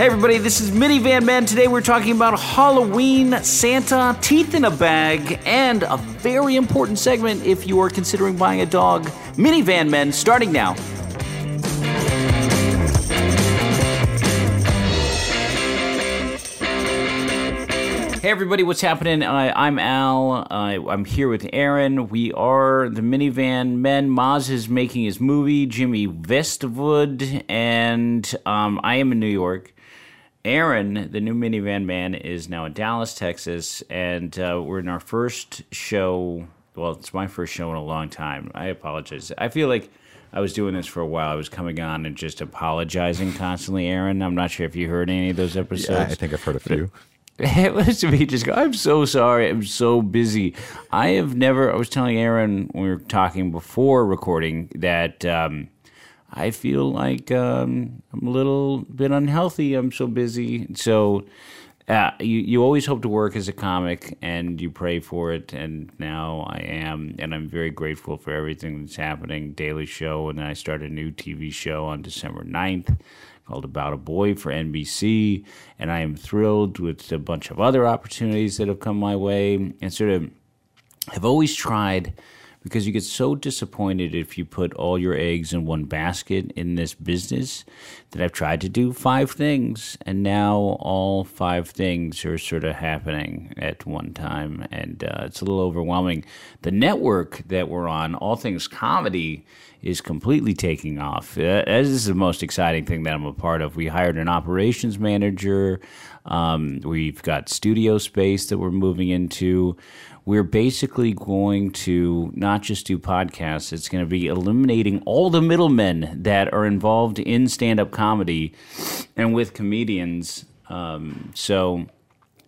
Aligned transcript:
Hey, 0.00 0.06
everybody, 0.06 0.38
this 0.38 0.62
is 0.62 0.70
Minivan 0.70 1.26
Man. 1.26 1.44
Today 1.44 1.68
we're 1.68 1.82
talking 1.82 2.12
about 2.12 2.40
Halloween, 2.40 3.36
Santa, 3.42 4.16
teeth 4.22 4.54
in 4.54 4.64
a 4.64 4.70
bag, 4.70 5.38
and 5.44 5.82
a 5.82 5.98
very 5.98 6.56
important 6.56 6.98
segment 6.98 7.44
if 7.44 7.66
you 7.66 7.78
are 7.80 7.90
considering 7.90 8.34
buying 8.34 8.62
a 8.62 8.64
dog. 8.64 9.04
Minivan 9.34 9.90
Men, 9.90 10.10
starting 10.10 10.52
now. 10.52 10.72
Hey 18.22 18.30
everybody, 18.30 18.62
what's 18.62 18.80
happening? 18.80 19.22
I'm 19.22 19.78
Al. 19.78 20.46
I'm 20.50 21.04
here 21.04 21.28
with 21.28 21.46
Aaron. 21.52 22.08
We 22.08 22.32
are 22.32 22.88
the 22.88 23.02
Minivan 23.02 23.76
Men. 23.76 24.08
Maz 24.08 24.48
is 24.48 24.66
making 24.66 25.04
his 25.04 25.20
movie, 25.20 25.66
Jimmy 25.66 26.06
Vestvood, 26.08 27.44
and 27.50 28.34
um, 28.46 28.80
I 28.82 28.94
am 28.94 29.12
in 29.12 29.20
New 29.20 29.26
York. 29.26 29.74
Aaron, 30.44 31.10
the 31.10 31.20
new 31.20 31.34
Minivan 31.34 31.84
Man, 31.84 32.14
is 32.14 32.48
now 32.48 32.64
in 32.64 32.72
Dallas, 32.72 33.14
Texas, 33.14 33.82
and 33.90 34.38
uh, 34.38 34.60
we're 34.64 34.78
in 34.78 34.88
our 34.88 35.00
first 35.00 35.62
show. 35.70 36.46
Well, 36.74 36.92
it's 36.92 37.12
my 37.12 37.26
first 37.26 37.52
show 37.52 37.70
in 37.70 37.76
a 37.76 37.84
long 37.84 38.08
time. 38.08 38.50
I 38.54 38.66
apologize. 38.66 39.30
I 39.36 39.48
feel 39.48 39.68
like 39.68 39.90
I 40.32 40.40
was 40.40 40.54
doing 40.54 40.74
this 40.74 40.86
for 40.86 41.00
a 41.00 41.06
while. 41.06 41.30
I 41.30 41.34
was 41.34 41.50
coming 41.50 41.78
on 41.78 42.06
and 42.06 42.16
just 42.16 42.40
apologizing 42.40 43.34
constantly, 43.34 43.86
Aaron. 43.88 44.22
I'm 44.22 44.34
not 44.34 44.50
sure 44.50 44.64
if 44.64 44.74
you 44.74 44.88
heard 44.88 45.10
any 45.10 45.30
of 45.30 45.36
those 45.36 45.58
episodes. 45.58 45.90
Yeah, 45.90 46.04
I 46.04 46.14
think 46.14 46.32
I've 46.32 46.42
heard 46.42 46.56
a 46.56 46.60
few. 46.60 46.90
It 47.42 47.72
was 47.72 48.04
me 48.04 48.26
just 48.26 48.44
go, 48.44 48.52
I'm 48.52 48.74
so 48.74 49.06
sorry. 49.06 49.48
I'm 49.48 49.62
so 49.62 50.02
busy. 50.02 50.54
I 50.92 51.08
have 51.12 51.34
never, 51.34 51.72
I 51.72 51.76
was 51.76 51.88
telling 51.88 52.18
Aaron 52.18 52.68
when 52.72 52.84
we 52.84 52.90
were 52.90 52.98
talking 52.98 53.50
before 53.50 54.04
recording 54.04 54.68
that 54.74 55.24
um, 55.24 55.68
I 56.32 56.50
feel 56.50 56.90
like 56.90 57.30
um, 57.32 58.02
I'm 58.12 58.26
a 58.26 58.30
little 58.30 58.78
bit 58.78 59.10
unhealthy. 59.10 59.74
I'm 59.74 59.92
so 59.92 60.06
busy. 60.06 60.72
So 60.74 61.24
uh, 61.88 62.12
you, 62.20 62.38
you 62.38 62.62
always 62.62 62.86
hope 62.86 63.02
to 63.02 63.08
work 63.08 63.34
as 63.34 63.48
a 63.48 63.52
comic 63.52 64.16
and 64.22 64.60
you 64.60 64.70
pray 64.70 65.00
for 65.00 65.32
it. 65.32 65.52
And 65.52 65.90
now 65.98 66.46
I 66.48 66.58
am. 66.58 67.16
And 67.18 67.34
I'm 67.34 67.48
very 67.48 67.70
grateful 67.70 68.16
for 68.16 68.32
everything 68.32 68.80
that's 68.80 68.96
happening. 68.96 69.52
Daily 69.52 69.86
Show. 69.86 70.28
And 70.28 70.38
then 70.38 70.46
I 70.46 70.52
start 70.52 70.82
a 70.82 70.88
new 70.88 71.10
TV 71.10 71.52
show 71.52 71.86
on 71.86 72.02
December 72.02 72.44
9th 72.44 72.96
called 73.50 73.64
About 73.64 73.92
a 73.92 73.96
Boy 73.96 74.36
for 74.36 74.52
NBC, 74.52 75.44
and 75.76 75.90
I 75.90 76.00
am 76.00 76.14
thrilled 76.14 76.78
with 76.78 77.10
a 77.10 77.18
bunch 77.18 77.50
of 77.50 77.60
other 77.60 77.84
opportunities 77.84 78.58
that 78.58 78.68
have 78.68 78.78
come 78.78 78.96
my 78.96 79.16
way, 79.16 79.56
and 79.56 79.92
sort 79.92 80.10
of 80.10 80.30
have 81.12 81.24
always 81.24 81.56
tried 81.56 82.14
because 82.62 82.86
you 82.86 82.92
get 82.92 83.02
so 83.02 83.34
disappointed 83.34 84.14
if 84.14 84.36
you 84.36 84.44
put 84.44 84.74
all 84.74 84.98
your 84.98 85.16
eggs 85.16 85.52
in 85.52 85.64
one 85.64 85.84
basket 85.84 86.50
in 86.56 86.74
this 86.74 86.94
business 86.94 87.64
that 88.10 88.22
I've 88.22 88.32
tried 88.32 88.60
to 88.62 88.68
do 88.68 88.92
five 88.92 89.30
things, 89.30 89.96
and 90.04 90.22
now 90.22 90.56
all 90.80 91.24
five 91.24 91.70
things 91.70 92.24
are 92.24 92.38
sort 92.38 92.64
of 92.64 92.76
happening 92.76 93.54
at 93.56 93.86
one 93.86 94.12
time, 94.12 94.66
and 94.70 95.02
uh, 95.04 95.24
it's 95.24 95.40
a 95.40 95.44
little 95.44 95.60
overwhelming. 95.60 96.24
The 96.62 96.70
network 96.70 97.42
that 97.48 97.68
we're 97.68 97.88
on, 97.88 98.14
All 98.14 98.36
Things 98.36 98.68
Comedy, 98.68 99.44
is 99.82 100.00
completely 100.00 100.52
taking 100.52 100.98
off. 100.98 101.38
Uh, 101.38 101.64
this 101.64 101.88
is 101.88 102.04
the 102.04 102.14
most 102.14 102.42
exciting 102.42 102.84
thing 102.84 103.02
that 103.04 103.14
I'm 103.14 103.24
a 103.24 103.32
part 103.32 103.62
of. 103.62 103.76
We 103.76 103.86
hired 103.86 104.18
an 104.18 104.28
operations 104.28 104.98
manager. 104.98 105.80
Um, 106.26 106.80
we've 106.84 107.22
got 107.22 107.48
studio 107.48 107.98
space 107.98 108.46
that 108.46 108.58
we're 108.58 108.70
moving 108.70 109.08
into 109.08 109.76
we're 110.24 110.42
basically 110.42 111.12
going 111.12 111.72
to 111.72 112.30
not 112.34 112.62
just 112.62 112.86
do 112.86 112.98
podcasts, 112.98 113.72
it's 113.72 113.88
going 113.88 114.04
to 114.04 114.08
be 114.08 114.26
eliminating 114.26 115.02
all 115.06 115.30
the 115.30 115.42
middlemen 115.42 116.22
that 116.22 116.52
are 116.52 116.66
involved 116.66 117.18
in 117.18 117.48
stand 117.48 117.80
up 117.80 117.90
comedy 117.90 118.54
and 119.16 119.34
with 119.34 119.54
comedians. 119.54 120.44
Um, 120.68 121.32
so 121.34 121.86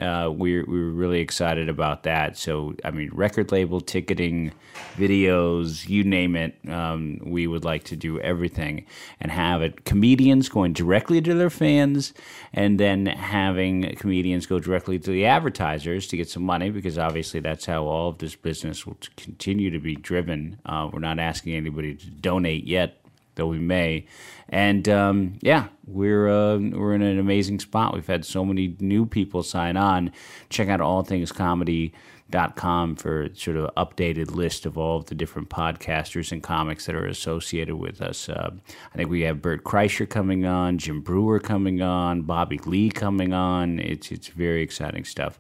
uh, 0.03 0.31
we're, 0.31 0.65
we're 0.67 0.91
really 0.91 1.21
excited 1.21 1.69
about 1.69 2.03
that. 2.03 2.37
So, 2.37 2.75
I 2.85 2.91
mean, 2.91 3.11
record 3.13 3.53
label, 3.53 3.81
ticketing, 3.81 4.53
videos, 4.97 5.89
you 5.89 6.05
name 6.05 6.37
it, 6.37 6.57
um, 6.69 7.21
we 7.25 7.47
would 7.47 7.65
like 7.65 7.85
to 7.85 7.97
do 7.97 8.19
everything 8.21 8.85
and 9.21 9.31
have 9.31 9.63
it 9.63 9.85
comedians 9.85 10.49
going 10.49 10.73
directly 10.73 11.21
to 11.21 11.35
their 11.35 11.51
fans 11.51 12.13
and 12.53 12.81
then 12.81 13.07
having 13.07 13.95
comedians 13.97 14.47
go 14.47 14.59
directly 14.59 14.99
to 14.99 15.11
the 15.11 15.25
advertisers 15.25 16.07
to 16.09 16.17
get 16.17 16.29
some 16.29 16.43
money 16.43 16.71
because 16.71 16.99
obviously 16.99 17.41
that's 17.41 17.67
how 17.67 17.85
all 17.85 18.09
of 18.09 18.19
this 18.19 18.35
business 18.35 18.87
will 18.87 18.99
continue 19.17 19.71
to 19.71 19.79
be 19.79 19.95
driven. 19.95 20.59
Uh, 20.67 20.89
we're 20.93 21.01
not 21.01 21.19
asking 21.19 21.55
anybody 21.55 21.95
to 21.95 22.11
donate 22.11 22.65
yet 22.65 23.02
though 23.35 23.49
we 23.49 23.59
may. 23.59 24.07
And 24.49 24.89
um, 24.89 25.39
yeah, 25.41 25.67
we're 25.87 26.29
uh, 26.29 26.59
we're 26.59 26.95
in 26.95 27.03
an 27.03 27.19
amazing 27.19 27.59
spot. 27.61 27.95
We've 27.95 28.07
had 28.07 28.25
so 28.25 28.45
many 28.45 28.77
new 28.81 29.07
people 29.07 29.43
sign 29.43 29.77
on. 29.77 30.13
Check 30.51 30.69
out 30.69 30.81
allthingscomedy.com 30.81 32.97
for 32.97 33.29
sort 33.35 33.57
of 33.57 33.75
updated 33.75 34.35
list 34.35 34.67
of 34.67 34.77
all 34.77 34.99
of 34.99 35.07
the 35.07 35.15
different 35.15 35.49
podcasters 35.49 36.33
and 36.33 36.43
comics 36.43 36.87
that 36.87 36.95
are 36.95 37.07
associated 37.07 37.77
with 37.77 38.03
us. 38.03 38.29
Uh, 38.29 38.51
I 38.93 38.97
think 38.97 39.09
we 39.09 39.23
have 39.23 39.41
Bert 39.41 39.65
Kreischer 39.65 40.09
coming 40.09 40.45
on, 40.45 40.79
Jim 40.79 41.03
Breuer 41.03 41.41
coming 41.41 41.81
on, 41.81 42.23
Bobby 42.23 42.59
Lee 42.67 42.91
coming 42.91 43.33
on. 43.33 43.79
It's 43.79 44.13
it's 44.13 44.29
very 44.29 44.63
exciting 44.63 45.05
stuff. 45.05 45.39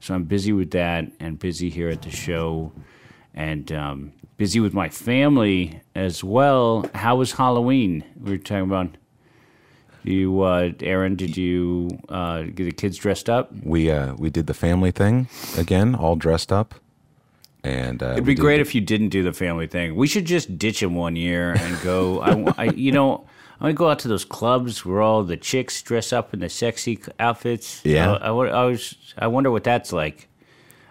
So 0.00 0.14
I'm 0.14 0.24
busy 0.24 0.52
with 0.52 0.70
that 0.72 1.10
and 1.20 1.38
busy 1.38 1.70
here 1.70 1.88
at 1.88 2.02
the 2.02 2.10
show 2.10 2.72
and 3.34 3.70
um, 3.72 4.12
busy 4.36 4.60
with 4.60 4.72
my 4.74 4.88
family 4.88 5.80
as 5.94 6.22
well. 6.24 6.88
How 6.94 7.16
was 7.16 7.32
Halloween? 7.32 8.04
We 8.20 8.32
were 8.32 8.38
talking 8.38 8.64
about 8.64 8.96
you, 10.02 10.42
uh, 10.42 10.70
Aaron. 10.80 11.16
Did 11.16 11.36
you 11.36 11.90
uh, 12.08 12.42
get 12.42 12.64
the 12.64 12.72
kids 12.72 12.96
dressed 12.98 13.28
up? 13.30 13.50
We 13.62 13.90
uh, 13.90 14.14
we 14.14 14.30
did 14.30 14.46
the 14.46 14.54
family 14.54 14.90
thing 14.90 15.28
again, 15.56 15.94
all 15.94 16.16
dressed 16.16 16.52
up. 16.52 16.74
And 17.62 18.02
uh, 18.02 18.12
it'd 18.12 18.26
be 18.26 18.34
great 18.34 18.56
the- 18.56 18.62
if 18.62 18.74
you 18.74 18.80
didn't 18.82 19.08
do 19.08 19.22
the 19.22 19.32
family 19.32 19.66
thing. 19.66 19.94
We 19.96 20.06
should 20.06 20.26
just 20.26 20.58
ditch 20.58 20.80
them 20.80 20.94
one 20.94 21.16
year 21.16 21.52
and 21.58 21.80
go. 21.82 22.20
I, 22.20 22.54
I, 22.58 22.64
you 22.72 22.92
know. 22.92 23.26
I 23.60 23.66
want 23.68 23.76
to 23.76 23.78
go 23.78 23.88
out 23.88 24.00
to 24.00 24.08
those 24.08 24.24
clubs 24.24 24.84
where 24.84 25.00
all 25.00 25.22
the 25.22 25.36
chicks 25.36 25.80
dress 25.80 26.12
up 26.12 26.34
in 26.34 26.40
the 26.40 26.48
sexy 26.48 26.98
outfits. 27.20 27.80
Yeah, 27.84 28.14
I, 28.14 28.28
I, 28.30 28.46
I 28.48 28.64
was. 28.64 28.96
I 29.16 29.28
wonder 29.28 29.50
what 29.52 29.62
that's 29.62 29.92
like. 29.92 30.28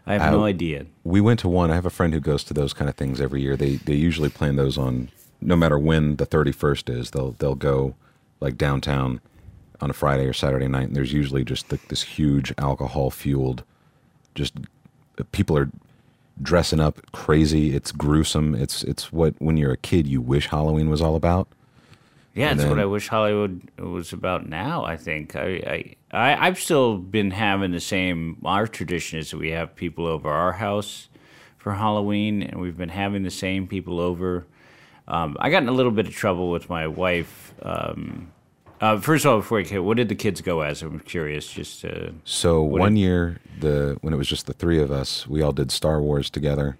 I 0.05 0.13
have 0.13 0.33
no 0.33 0.43
idea. 0.43 0.85
We 1.03 1.21
went 1.21 1.39
to 1.41 1.49
one. 1.49 1.71
I 1.71 1.75
have 1.75 1.85
a 1.85 1.89
friend 1.89 2.13
who 2.13 2.19
goes 2.19 2.43
to 2.45 2.53
those 2.53 2.73
kind 2.73 2.89
of 2.89 2.95
things 2.95 3.21
every 3.21 3.41
year. 3.41 3.55
They 3.55 3.75
they 3.75 3.95
usually 3.95 4.29
plan 4.29 4.55
those 4.55 4.77
on 4.77 5.09
no 5.41 5.55
matter 5.55 5.79
when 5.79 6.17
the 6.17 6.25
31st 6.25 6.89
is. 6.93 7.11
They'll 7.11 7.31
they'll 7.31 7.55
go 7.55 7.95
like 8.39 8.57
downtown 8.57 9.21
on 9.79 9.89
a 9.89 9.93
Friday 9.93 10.25
or 10.25 10.33
Saturday 10.33 10.67
night 10.67 10.87
and 10.87 10.95
there's 10.95 11.13
usually 11.13 11.43
just 11.43 11.69
the, 11.69 11.79
this 11.89 12.03
huge 12.03 12.53
alcohol 12.57 13.09
fueled 13.09 13.63
just 14.35 14.53
uh, 15.19 15.23
people 15.31 15.57
are 15.57 15.69
dressing 16.41 16.79
up 16.79 16.99
crazy. 17.11 17.75
It's 17.75 17.91
gruesome. 17.91 18.55
It's 18.55 18.83
it's 18.83 19.11
what 19.13 19.35
when 19.39 19.57
you're 19.57 19.73
a 19.73 19.77
kid 19.77 20.07
you 20.07 20.21
wish 20.21 20.47
Halloween 20.47 20.89
was 20.89 21.01
all 21.01 21.15
about. 21.15 21.47
Yeah, 22.35 22.53
it's 22.53 22.63
what 22.63 22.79
I 22.79 22.85
wish 22.85 23.09
Hollywood 23.09 23.69
was 23.77 24.11
about 24.11 24.49
now. 24.49 24.83
I 24.83 24.97
think 24.97 25.35
I, 25.35 25.95
I, 26.11 26.33
I 26.33 26.45
have 26.45 26.59
still 26.59 26.97
been 26.97 27.29
having 27.29 27.71
the 27.71 27.79
same. 27.79 28.37
Our 28.43 28.65
tradition 28.65 29.19
is 29.19 29.29
that 29.31 29.37
we 29.37 29.51
have 29.51 29.75
people 29.75 30.07
over 30.07 30.29
our 30.29 30.53
house 30.53 31.09
for 31.59 31.73
Halloween, 31.73 32.41
and 32.41 32.59
we've 32.59 32.77
been 32.77 32.89
having 32.89 33.21
the 33.21 33.31
same 33.31 33.67
people 33.67 33.99
over. 33.99 34.47
Um, 35.07 35.37
I 35.39 35.51
got 35.51 35.61
in 35.61 35.69
a 35.69 35.73
little 35.73 35.91
bit 35.91 36.07
of 36.07 36.13
trouble 36.13 36.49
with 36.49 36.69
my 36.69 36.87
wife. 36.87 37.53
Um, 37.61 38.31
uh, 38.81 38.99
first 38.99 39.25
of 39.25 39.31
all, 39.31 39.37
before 39.37 39.59
I 39.59 39.79
what 39.79 39.97
did 39.97 40.09
the 40.09 40.15
kids 40.15 40.41
go 40.41 40.61
as? 40.61 40.81
I'm 40.81 40.99
curious. 41.01 41.47
Just 41.47 41.85
uh, 41.85 42.09
so 42.25 42.63
one 42.63 42.95
did, 42.95 42.99
year, 42.99 43.39
the 43.59 43.97
when 44.01 44.13
it 44.13 44.17
was 44.17 44.27
just 44.27 44.47
the 44.47 44.53
three 44.53 44.81
of 44.81 44.91
us, 44.91 45.27
we 45.27 45.41
all 45.41 45.53
did 45.53 45.71
Star 45.71 46.01
Wars 46.01 46.29
together. 46.29 46.77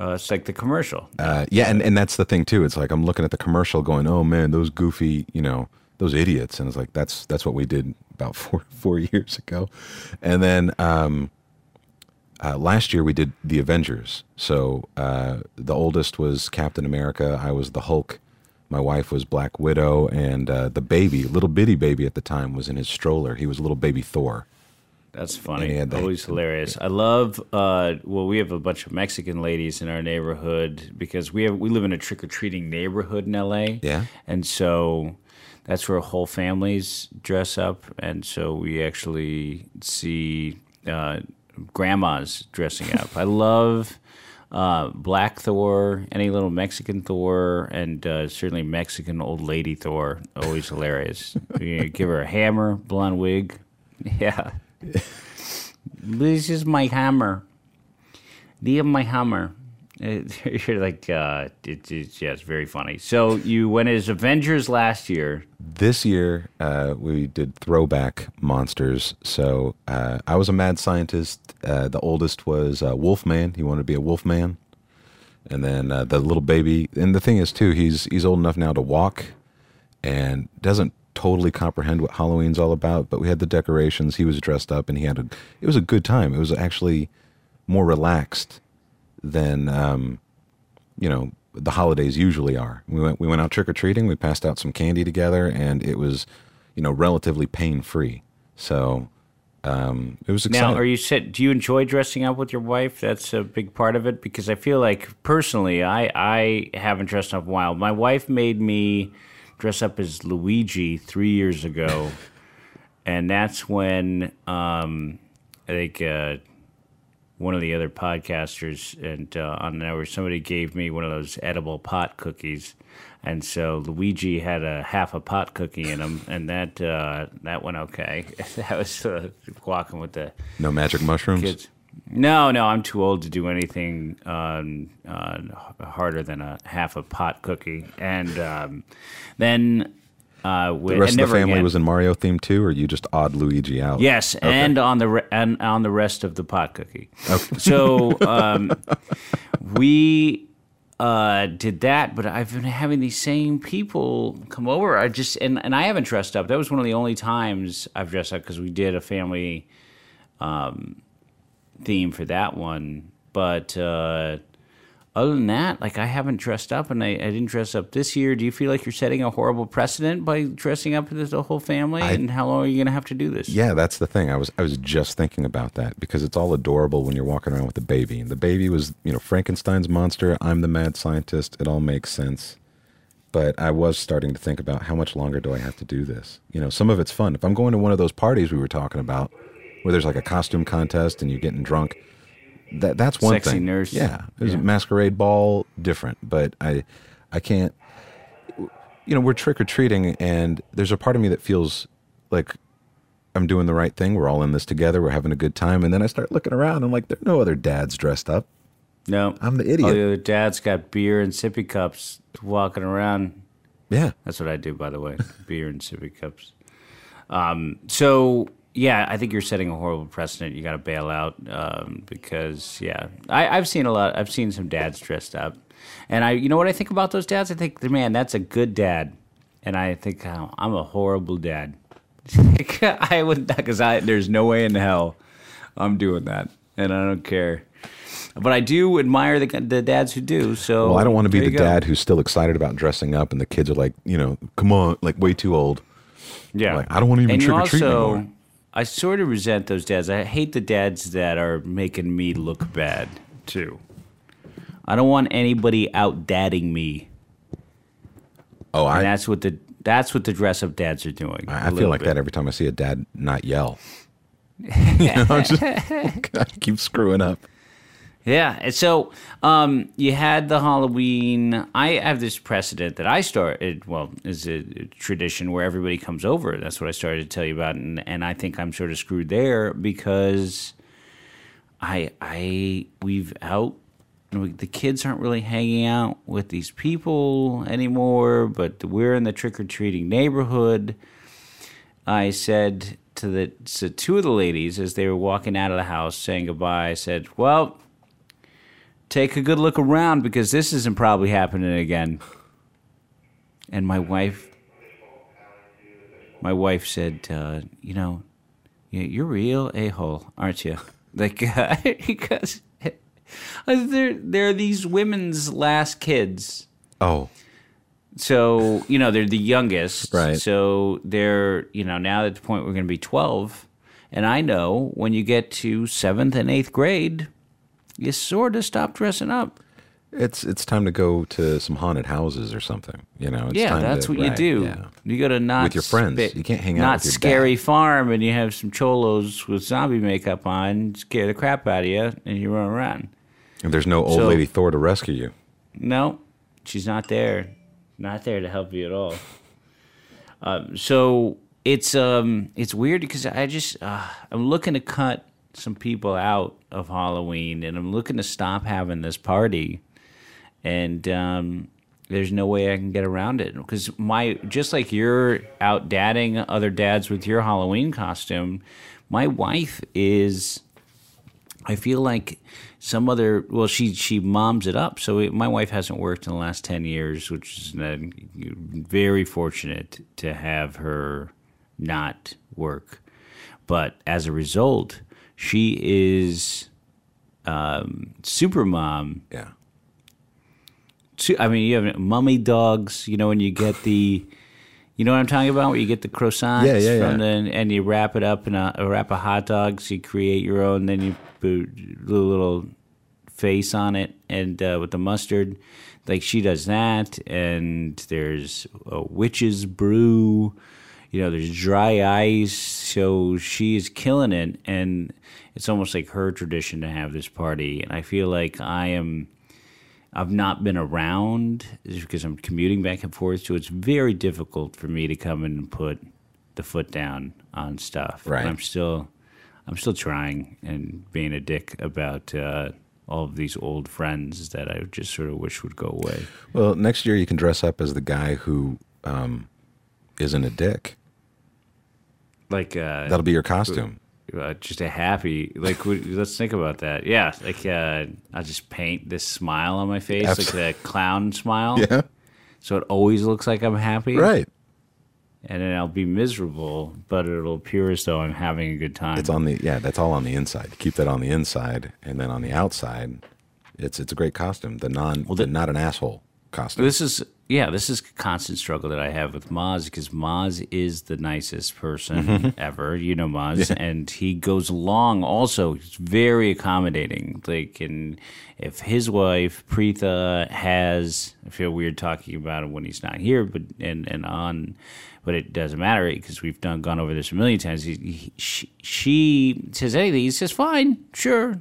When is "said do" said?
100.96-101.42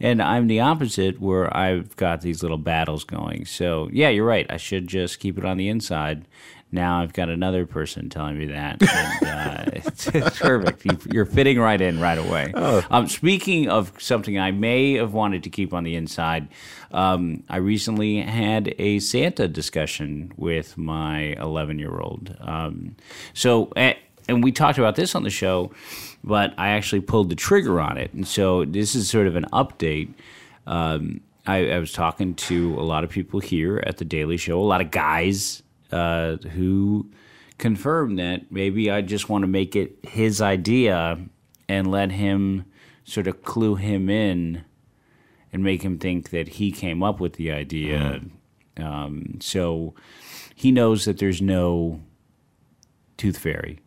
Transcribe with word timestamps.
and 0.00 0.22
I'm 0.22 0.46
the 0.46 0.60
opposite, 0.60 1.20
where 1.20 1.54
I've 1.56 1.94
got 1.96 2.20
these 2.22 2.42
little 2.42 2.58
battles 2.58 3.04
going. 3.04 3.44
So, 3.44 3.88
yeah, 3.92 4.08
you're 4.08 4.24
right. 4.26 4.46
I 4.50 4.56
should 4.56 4.86
just 4.88 5.20
keep 5.20 5.36
it 5.38 5.44
on 5.44 5.56
the 5.56 5.68
inside. 5.68 6.26
Now 6.72 7.00
I've 7.02 7.12
got 7.12 7.28
another 7.28 7.66
person 7.66 8.08
telling 8.10 8.38
me 8.38 8.46
that. 8.46 8.80
And, 8.80 9.26
uh, 9.28 9.64
it's, 9.72 10.06
it's 10.06 10.38
perfect. 10.38 10.84
You- 10.86 10.98
You're 11.12 11.26
fitting 11.26 11.58
right 11.58 11.80
in 11.80 11.98
right 12.00 12.16
away. 12.18 12.52
Um, 12.54 13.08
speaking 13.08 13.68
of 13.68 13.92
something 13.98 14.38
I 14.38 14.52
may 14.52 14.94
have 14.94 15.12
wanted 15.12 15.42
to 15.44 15.50
keep 15.50 15.74
on 15.74 15.82
the 15.82 15.96
inside, 15.96 16.46
um, 16.92 17.42
I 17.48 17.56
recently 17.56 18.20
had 18.22 18.72
a 18.78 19.00
Santa 19.00 19.48
discussion 19.48 20.32
with 20.36 20.78
my 20.78 21.34
11 21.40 21.80
year 21.80 21.98
old. 21.98 22.36
Um, 22.40 22.94
so, 23.34 23.72
and 23.74 24.44
we 24.44 24.52
talked 24.52 24.78
about 24.78 24.94
this 24.94 25.16
on 25.16 25.24
the 25.24 25.30
show, 25.30 25.72
but 26.22 26.54
I 26.58 26.70
actually 26.70 27.00
pulled 27.00 27.30
the 27.30 27.34
trigger 27.34 27.80
on 27.80 27.96
it. 27.96 28.12
And 28.12 28.26
so 28.26 28.64
this 28.64 28.94
is 28.94 29.08
sort 29.08 29.26
of 29.26 29.36
an 29.36 29.46
update. 29.52 30.14
Um, 30.66 31.20
I, 31.46 31.70
I 31.70 31.78
was 31.78 31.92
talking 31.92 32.34
to 32.34 32.78
a 32.78 32.82
lot 32.82 33.04
of 33.04 33.10
people 33.10 33.40
here 33.40 33.82
at 33.86 33.96
the 33.96 34.04
Daily 34.04 34.36
Show, 34.36 34.60
a 34.60 34.62
lot 34.62 34.80
of 34.80 34.90
guys 34.90 35.62
uh, 35.90 36.36
who 36.36 37.10
confirmed 37.58 38.18
that 38.18 38.50
maybe 38.50 38.90
I 38.90 39.00
just 39.00 39.28
want 39.28 39.42
to 39.42 39.48
make 39.48 39.76
it 39.76 39.98
his 40.02 40.40
idea 40.40 41.18
and 41.68 41.90
let 41.90 42.12
him 42.12 42.64
sort 43.04 43.26
of 43.26 43.42
clue 43.42 43.76
him 43.76 44.08
in 44.08 44.64
and 45.52 45.64
make 45.64 45.82
him 45.82 45.98
think 45.98 46.30
that 46.30 46.48
he 46.48 46.70
came 46.70 47.02
up 47.02 47.20
with 47.20 47.34
the 47.34 47.50
idea. 47.50 48.20
Um, 48.76 49.38
so 49.40 49.94
he 50.54 50.70
knows 50.70 51.04
that 51.06 51.18
there's 51.18 51.42
no 51.42 52.00
tooth 53.16 53.38
fairy 53.38 53.80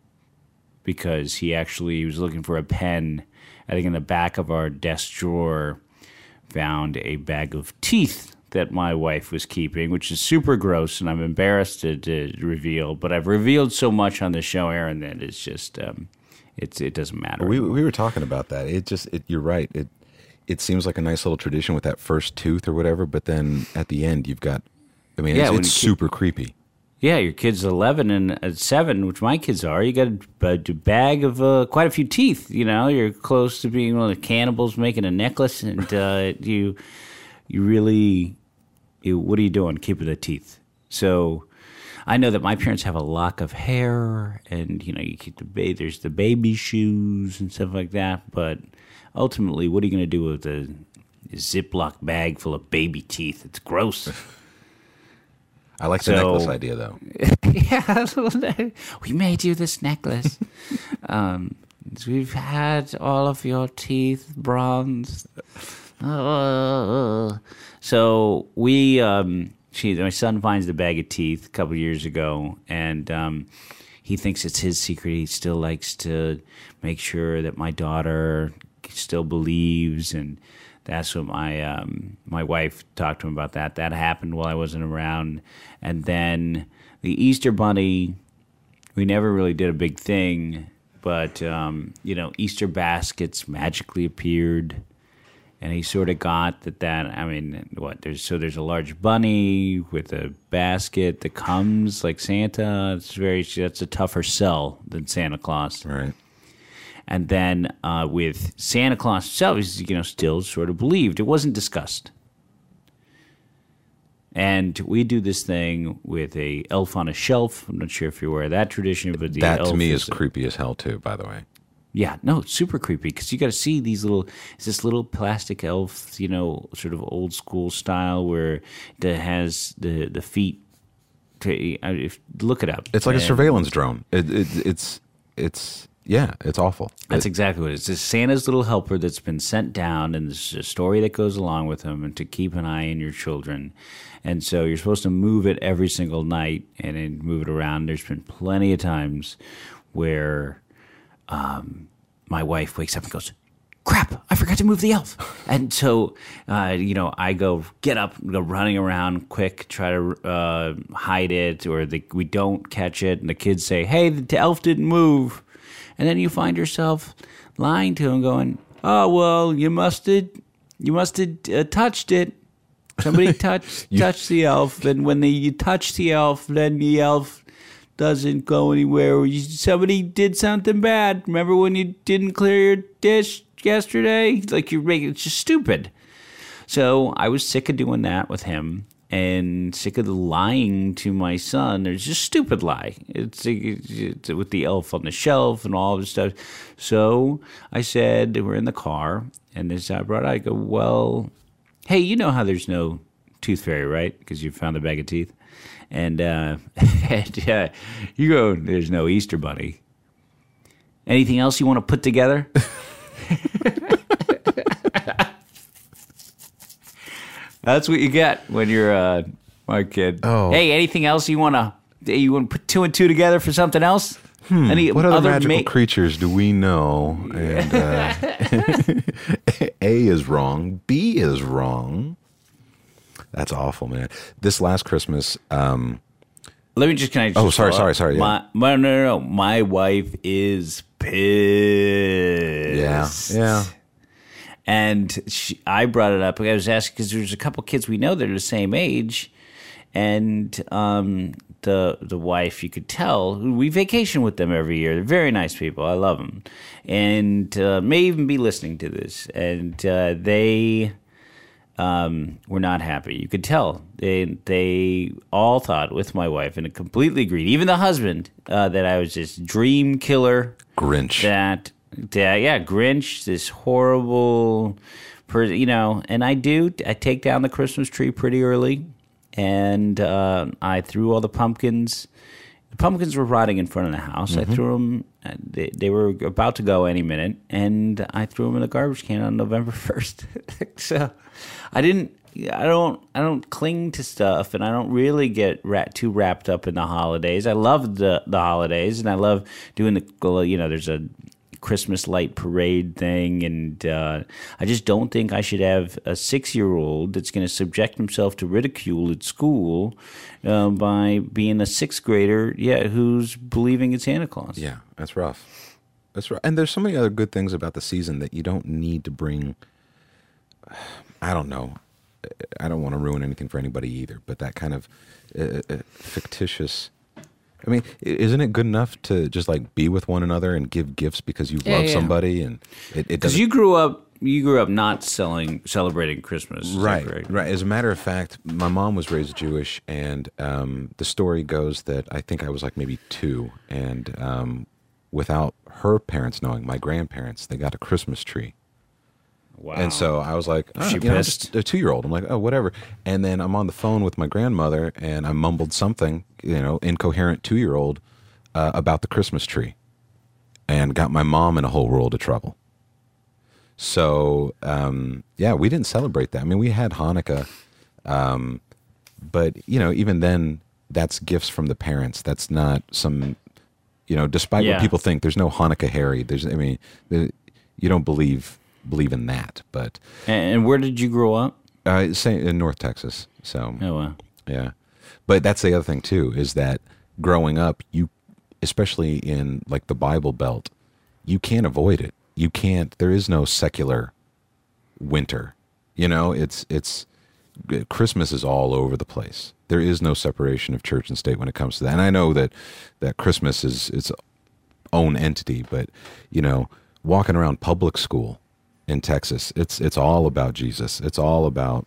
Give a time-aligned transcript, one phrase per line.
[0.84, 3.24] because he actually was looking for a pen.
[3.68, 5.80] I think in the back of our desk drawer
[6.50, 11.10] found a bag of teeth that my wife was keeping, which is super gross, and
[11.10, 12.94] I'm embarrassed to, to reveal.
[12.94, 16.08] But I've revealed so much on the show, Aaron, that it's just um,
[16.56, 17.46] it's it doesn't matter.
[17.46, 18.68] We we were talking about that.
[18.68, 19.68] It just it, you're right.
[19.74, 19.88] It
[20.46, 23.66] it seems like a nice little tradition with that first tooth or whatever, but then
[23.74, 24.62] at the end you've got.
[25.18, 26.54] I mean, Yeah, it's, it's you keep- super creepy.
[27.00, 29.82] Yeah, your kid's 11 and uh, 7, which my kids are.
[29.82, 32.50] You got a, a bag of uh, quite a few teeth.
[32.50, 36.32] You know, you're close to being one of the cannibals making a necklace, and uh,
[36.40, 36.76] you
[37.46, 38.36] you really,
[39.02, 40.58] you, what are you doing keeping the teeth?
[40.88, 41.44] So
[42.06, 45.38] I know that my parents have a lock of hair, and, you know, you keep
[45.38, 48.30] the ba- there's the baby shoes and stuff like that.
[48.30, 48.60] But
[49.14, 50.68] ultimately, what are you going to do with a
[51.32, 53.44] Ziploc bag full of baby teeth?
[53.44, 54.08] It's gross.
[55.80, 56.98] I like the So- necklace idea though.
[57.52, 58.06] yeah,
[59.02, 60.38] we made you this necklace.
[61.08, 61.54] um,
[62.06, 65.26] we've had all of your teeth bronzed.
[66.00, 67.38] Uh,
[67.80, 72.58] so we, um, she, my son finds the bag of teeth a couple years ago,
[72.68, 73.46] and um,
[74.02, 75.12] he thinks it's his secret.
[75.12, 76.40] He still likes to
[76.82, 78.52] make sure that my daughter
[78.90, 80.38] still believes and
[80.84, 83.74] that's what my um, my wife talked to him about that.
[83.76, 85.42] That happened while I wasn't around,
[85.82, 86.66] and then
[87.00, 88.16] the Easter Bunny.
[88.96, 90.68] We never really did a big thing,
[91.02, 94.82] but um, you know, Easter baskets magically appeared,
[95.60, 96.78] and he sort of got that.
[96.78, 102.04] That I mean, what there's so there's a large bunny with a basket that comes
[102.04, 102.94] like Santa.
[102.96, 105.84] It's very that's a tougher sell than Santa Claus.
[105.84, 106.14] Right.
[107.06, 111.20] And then uh, with Santa Claus himself, he's you know still sort of believed.
[111.20, 112.10] It wasn't discussed.
[114.36, 117.68] And we do this thing with a elf on a shelf.
[117.68, 120.08] I'm not sure if you're aware of that tradition, but the That to me is
[120.08, 120.98] a- creepy as hell too.
[120.98, 121.44] By the way.
[121.92, 124.26] yeah, no, it's super creepy because you got to see these little.
[124.56, 128.60] It's this little plastic elf, you know, sort of old school style where
[129.00, 130.60] it has the the feet.
[131.40, 132.88] To, if, look it up.
[132.94, 134.04] It's like a surveillance drone.
[134.10, 135.00] It, it, it's
[135.36, 136.90] it's yeah, it's awful.
[137.08, 137.88] That's exactly what it is.
[137.88, 141.66] It's Santa's little helper that's been sent down, and there's a story that goes along
[141.66, 143.72] with him, and to keep an eye on your children.
[144.22, 147.86] And so you're supposed to move it every single night and then move it around.
[147.86, 149.36] There's been plenty of times
[149.92, 150.62] where
[151.28, 151.88] um,
[152.28, 153.32] my wife wakes up and goes,
[153.84, 155.16] crap, I forgot to move the elf.
[155.46, 156.16] And so,
[156.48, 161.30] uh, you know, I go get up, go running around quick, try to uh, hide
[161.30, 163.20] it, or the, we don't catch it.
[163.20, 165.43] And the kids say, hey, the elf didn't move.
[165.98, 167.14] And then you find yourself
[167.56, 170.28] lying to him, going, oh, well, you must have,
[170.78, 172.32] you must have uh, touched it.
[173.00, 177.44] Somebody touched touched the elf, and when they, you touch the elf, then the elf
[177.96, 179.24] doesn't go anywhere.
[179.24, 181.24] You, somebody did something bad.
[181.26, 184.42] Remember when you didn't clear your dish yesterday?
[184.48, 185.90] Like you're making it's just stupid.
[186.66, 191.36] So I was sick of doing that with him and sick of lying to my
[191.36, 191.84] son.
[191.84, 192.96] There's just stupid lie.
[193.06, 196.32] It's, it's with the elf on the shelf and all this stuff.
[196.76, 197.38] So
[197.70, 200.26] I said, we're in the car, and this I brought.
[200.26, 201.30] I go, well,
[201.86, 202.98] hey, you know how there's no
[203.40, 204.18] tooth fairy, right?
[204.18, 205.32] Because you found the bag of teeth.
[205.92, 206.56] And, uh,
[207.08, 207.68] and uh,
[208.16, 209.80] you go, there's no Easter bunny.
[211.06, 212.50] Anything else you want to put together?
[217.64, 219.22] That's what you get when you're uh,
[219.66, 220.20] my kid.
[220.22, 220.50] Oh.
[220.50, 221.72] Hey, anything else you want to
[222.16, 224.18] you want to put two and two together for something else?
[224.50, 227.18] Any What other, magical ma- creatures do we know?
[227.34, 228.12] And uh,
[229.80, 230.80] A is wrong.
[230.86, 232.16] B is wrong.
[233.32, 234.08] That's awful, man.
[234.42, 235.98] This last Christmas, um,
[236.76, 237.28] Let me just can I?
[237.30, 238.20] Just Oh, sorry, follow sorry, sorry, yeah.
[238.20, 239.20] My, my no, no, no.
[239.20, 241.14] My wife is pissed.
[242.78, 243.08] yeah,
[243.40, 243.64] yeah,
[244.66, 246.40] And she, I brought it up.
[246.40, 249.32] I was asking because there's a couple kids we know that are the same age,
[249.92, 254.94] and um, the the wife you could tell we vacation with them every year.
[254.94, 255.84] They're very nice people.
[255.84, 256.42] I love them,
[256.86, 259.26] and uh, may even be listening to this.
[259.34, 260.94] And uh, they
[261.78, 263.16] um, were not happy.
[263.16, 267.48] You could tell they they all thought with my wife and it completely agreed.
[267.48, 271.22] Even the husband uh, that I was this dream killer Grinch.
[271.22, 271.72] that,
[272.10, 274.76] that yeah grinch this horrible
[275.26, 278.84] person, you know and i do i take down the christmas tree pretty early
[279.34, 282.08] and uh, i threw all the pumpkins
[282.70, 285.04] the pumpkins were rotting in front of the house i threw them
[285.38, 289.04] they, they were about to go any minute and i threw them in the garbage
[289.04, 290.24] can on november 1st
[290.76, 291.10] so
[291.72, 293.00] i didn't I don't.
[293.14, 296.74] I don't cling to stuff, and I don't really get ra- too wrapped up in
[296.74, 297.46] the holidays.
[297.46, 300.40] I love the the holidays, and I love doing the.
[300.40, 301.04] You know, there's a
[301.64, 304.24] Christmas light parade thing, and uh,
[304.60, 307.96] I just don't think I should have a six year old that's going to subject
[307.96, 309.96] himself to ridicule at school
[310.44, 314.58] uh, by being a sixth grader, yeah, who's believing in Santa Claus.
[314.58, 315.78] Yeah, that's rough.
[316.12, 316.40] That's right.
[316.44, 319.10] And there's so many other good things about the season that you don't need to
[319.10, 319.56] bring.
[321.22, 321.76] I don't know.
[322.60, 324.86] I don't want to ruin anything for anybody either, but that kind of
[325.38, 326.90] uh, uh, fictitious.
[327.66, 330.96] I mean, isn't it good enough to just like be with one another and give
[330.96, 331.92] gifts because you Yeah, love yeah.
[331.92, 332.58] somebody and
[332.94, 337.48] it, Because you grew up, you grew up not selling, celebrating Christmas, is right right.
[337.48, 341.82] As a matter of fact my mom was raised jewish and um, the story goes
[341.82, 344.66] that i think i was like maybe two and um,
[345.10, 348.54] without her parents knowing my grandparents they got a christmas tree
[349.64, 349.74] Wow.
[349.74, 351.54] and so i was like oh, She you know, pissed?
[351.56, 352.72] a two-year-old i'm like oh whatever
[353.06, 356.78] and then i'm on the phone with my grandmother and i mumbled something you know
[356.82, 358.00] incoherent two-year-old
[358.54, 359.74] uh, about the christmas tree
[360.68, 362.56] and got my mom in a whole world of trouble
[363.76, 366.42] so um, yeah, we didn't celebrate that.
[366.42, 367.48] I mean, we had Hanukkah,
[368.04, 368.60] um,
[369.32, 372.22] but you know, even then, that's gifts from the parents.
[372.22, 373.34] That's not some,
[374.06, 374.74] you know, despite Yeah.
[374.74, 375.22] what people think.
[375.22, 376.22] There's no Hanukkah Harry.
[376.22, 376.78] There's, I mean,
[377.10, 379.62] you don't believe believe in that.
[379.72, 381.58] But and, where did you grow up?
[381.86, 383.26] uh, say in North Texas.
[383.42, 384.14] So Oh, wow.
[384.46, 384.70] yeah,
[385.26, 386.80] but that's the other thing too is that
[387.20, 388.08] growing up, you,
[388.62, 390.70] especially in like the Bible Belt,
[391.24, 392.14] you can't avoid it.
[392.34, 392.96] You can't.
[392.98, 394.12] There is no secular
[394.98, 395.54] winter.
[395.94, 397.06] You know, it's it's
[397.88, 399.52] Christmas is all over the place.
[399.68, 401.92] There is no separation of church and state when it comes to that.
[401.92, 402.52] And I know that
[403.00, 404.10] that Christmas is its
[404.92, 405.90] own entity, but
[406.30, 406.68] you know,
[407.02, 408.40] walking around public school
[408.86, 411.00] in Texas, it's it's all about Jesus.
[411.00, 411.86] It's all about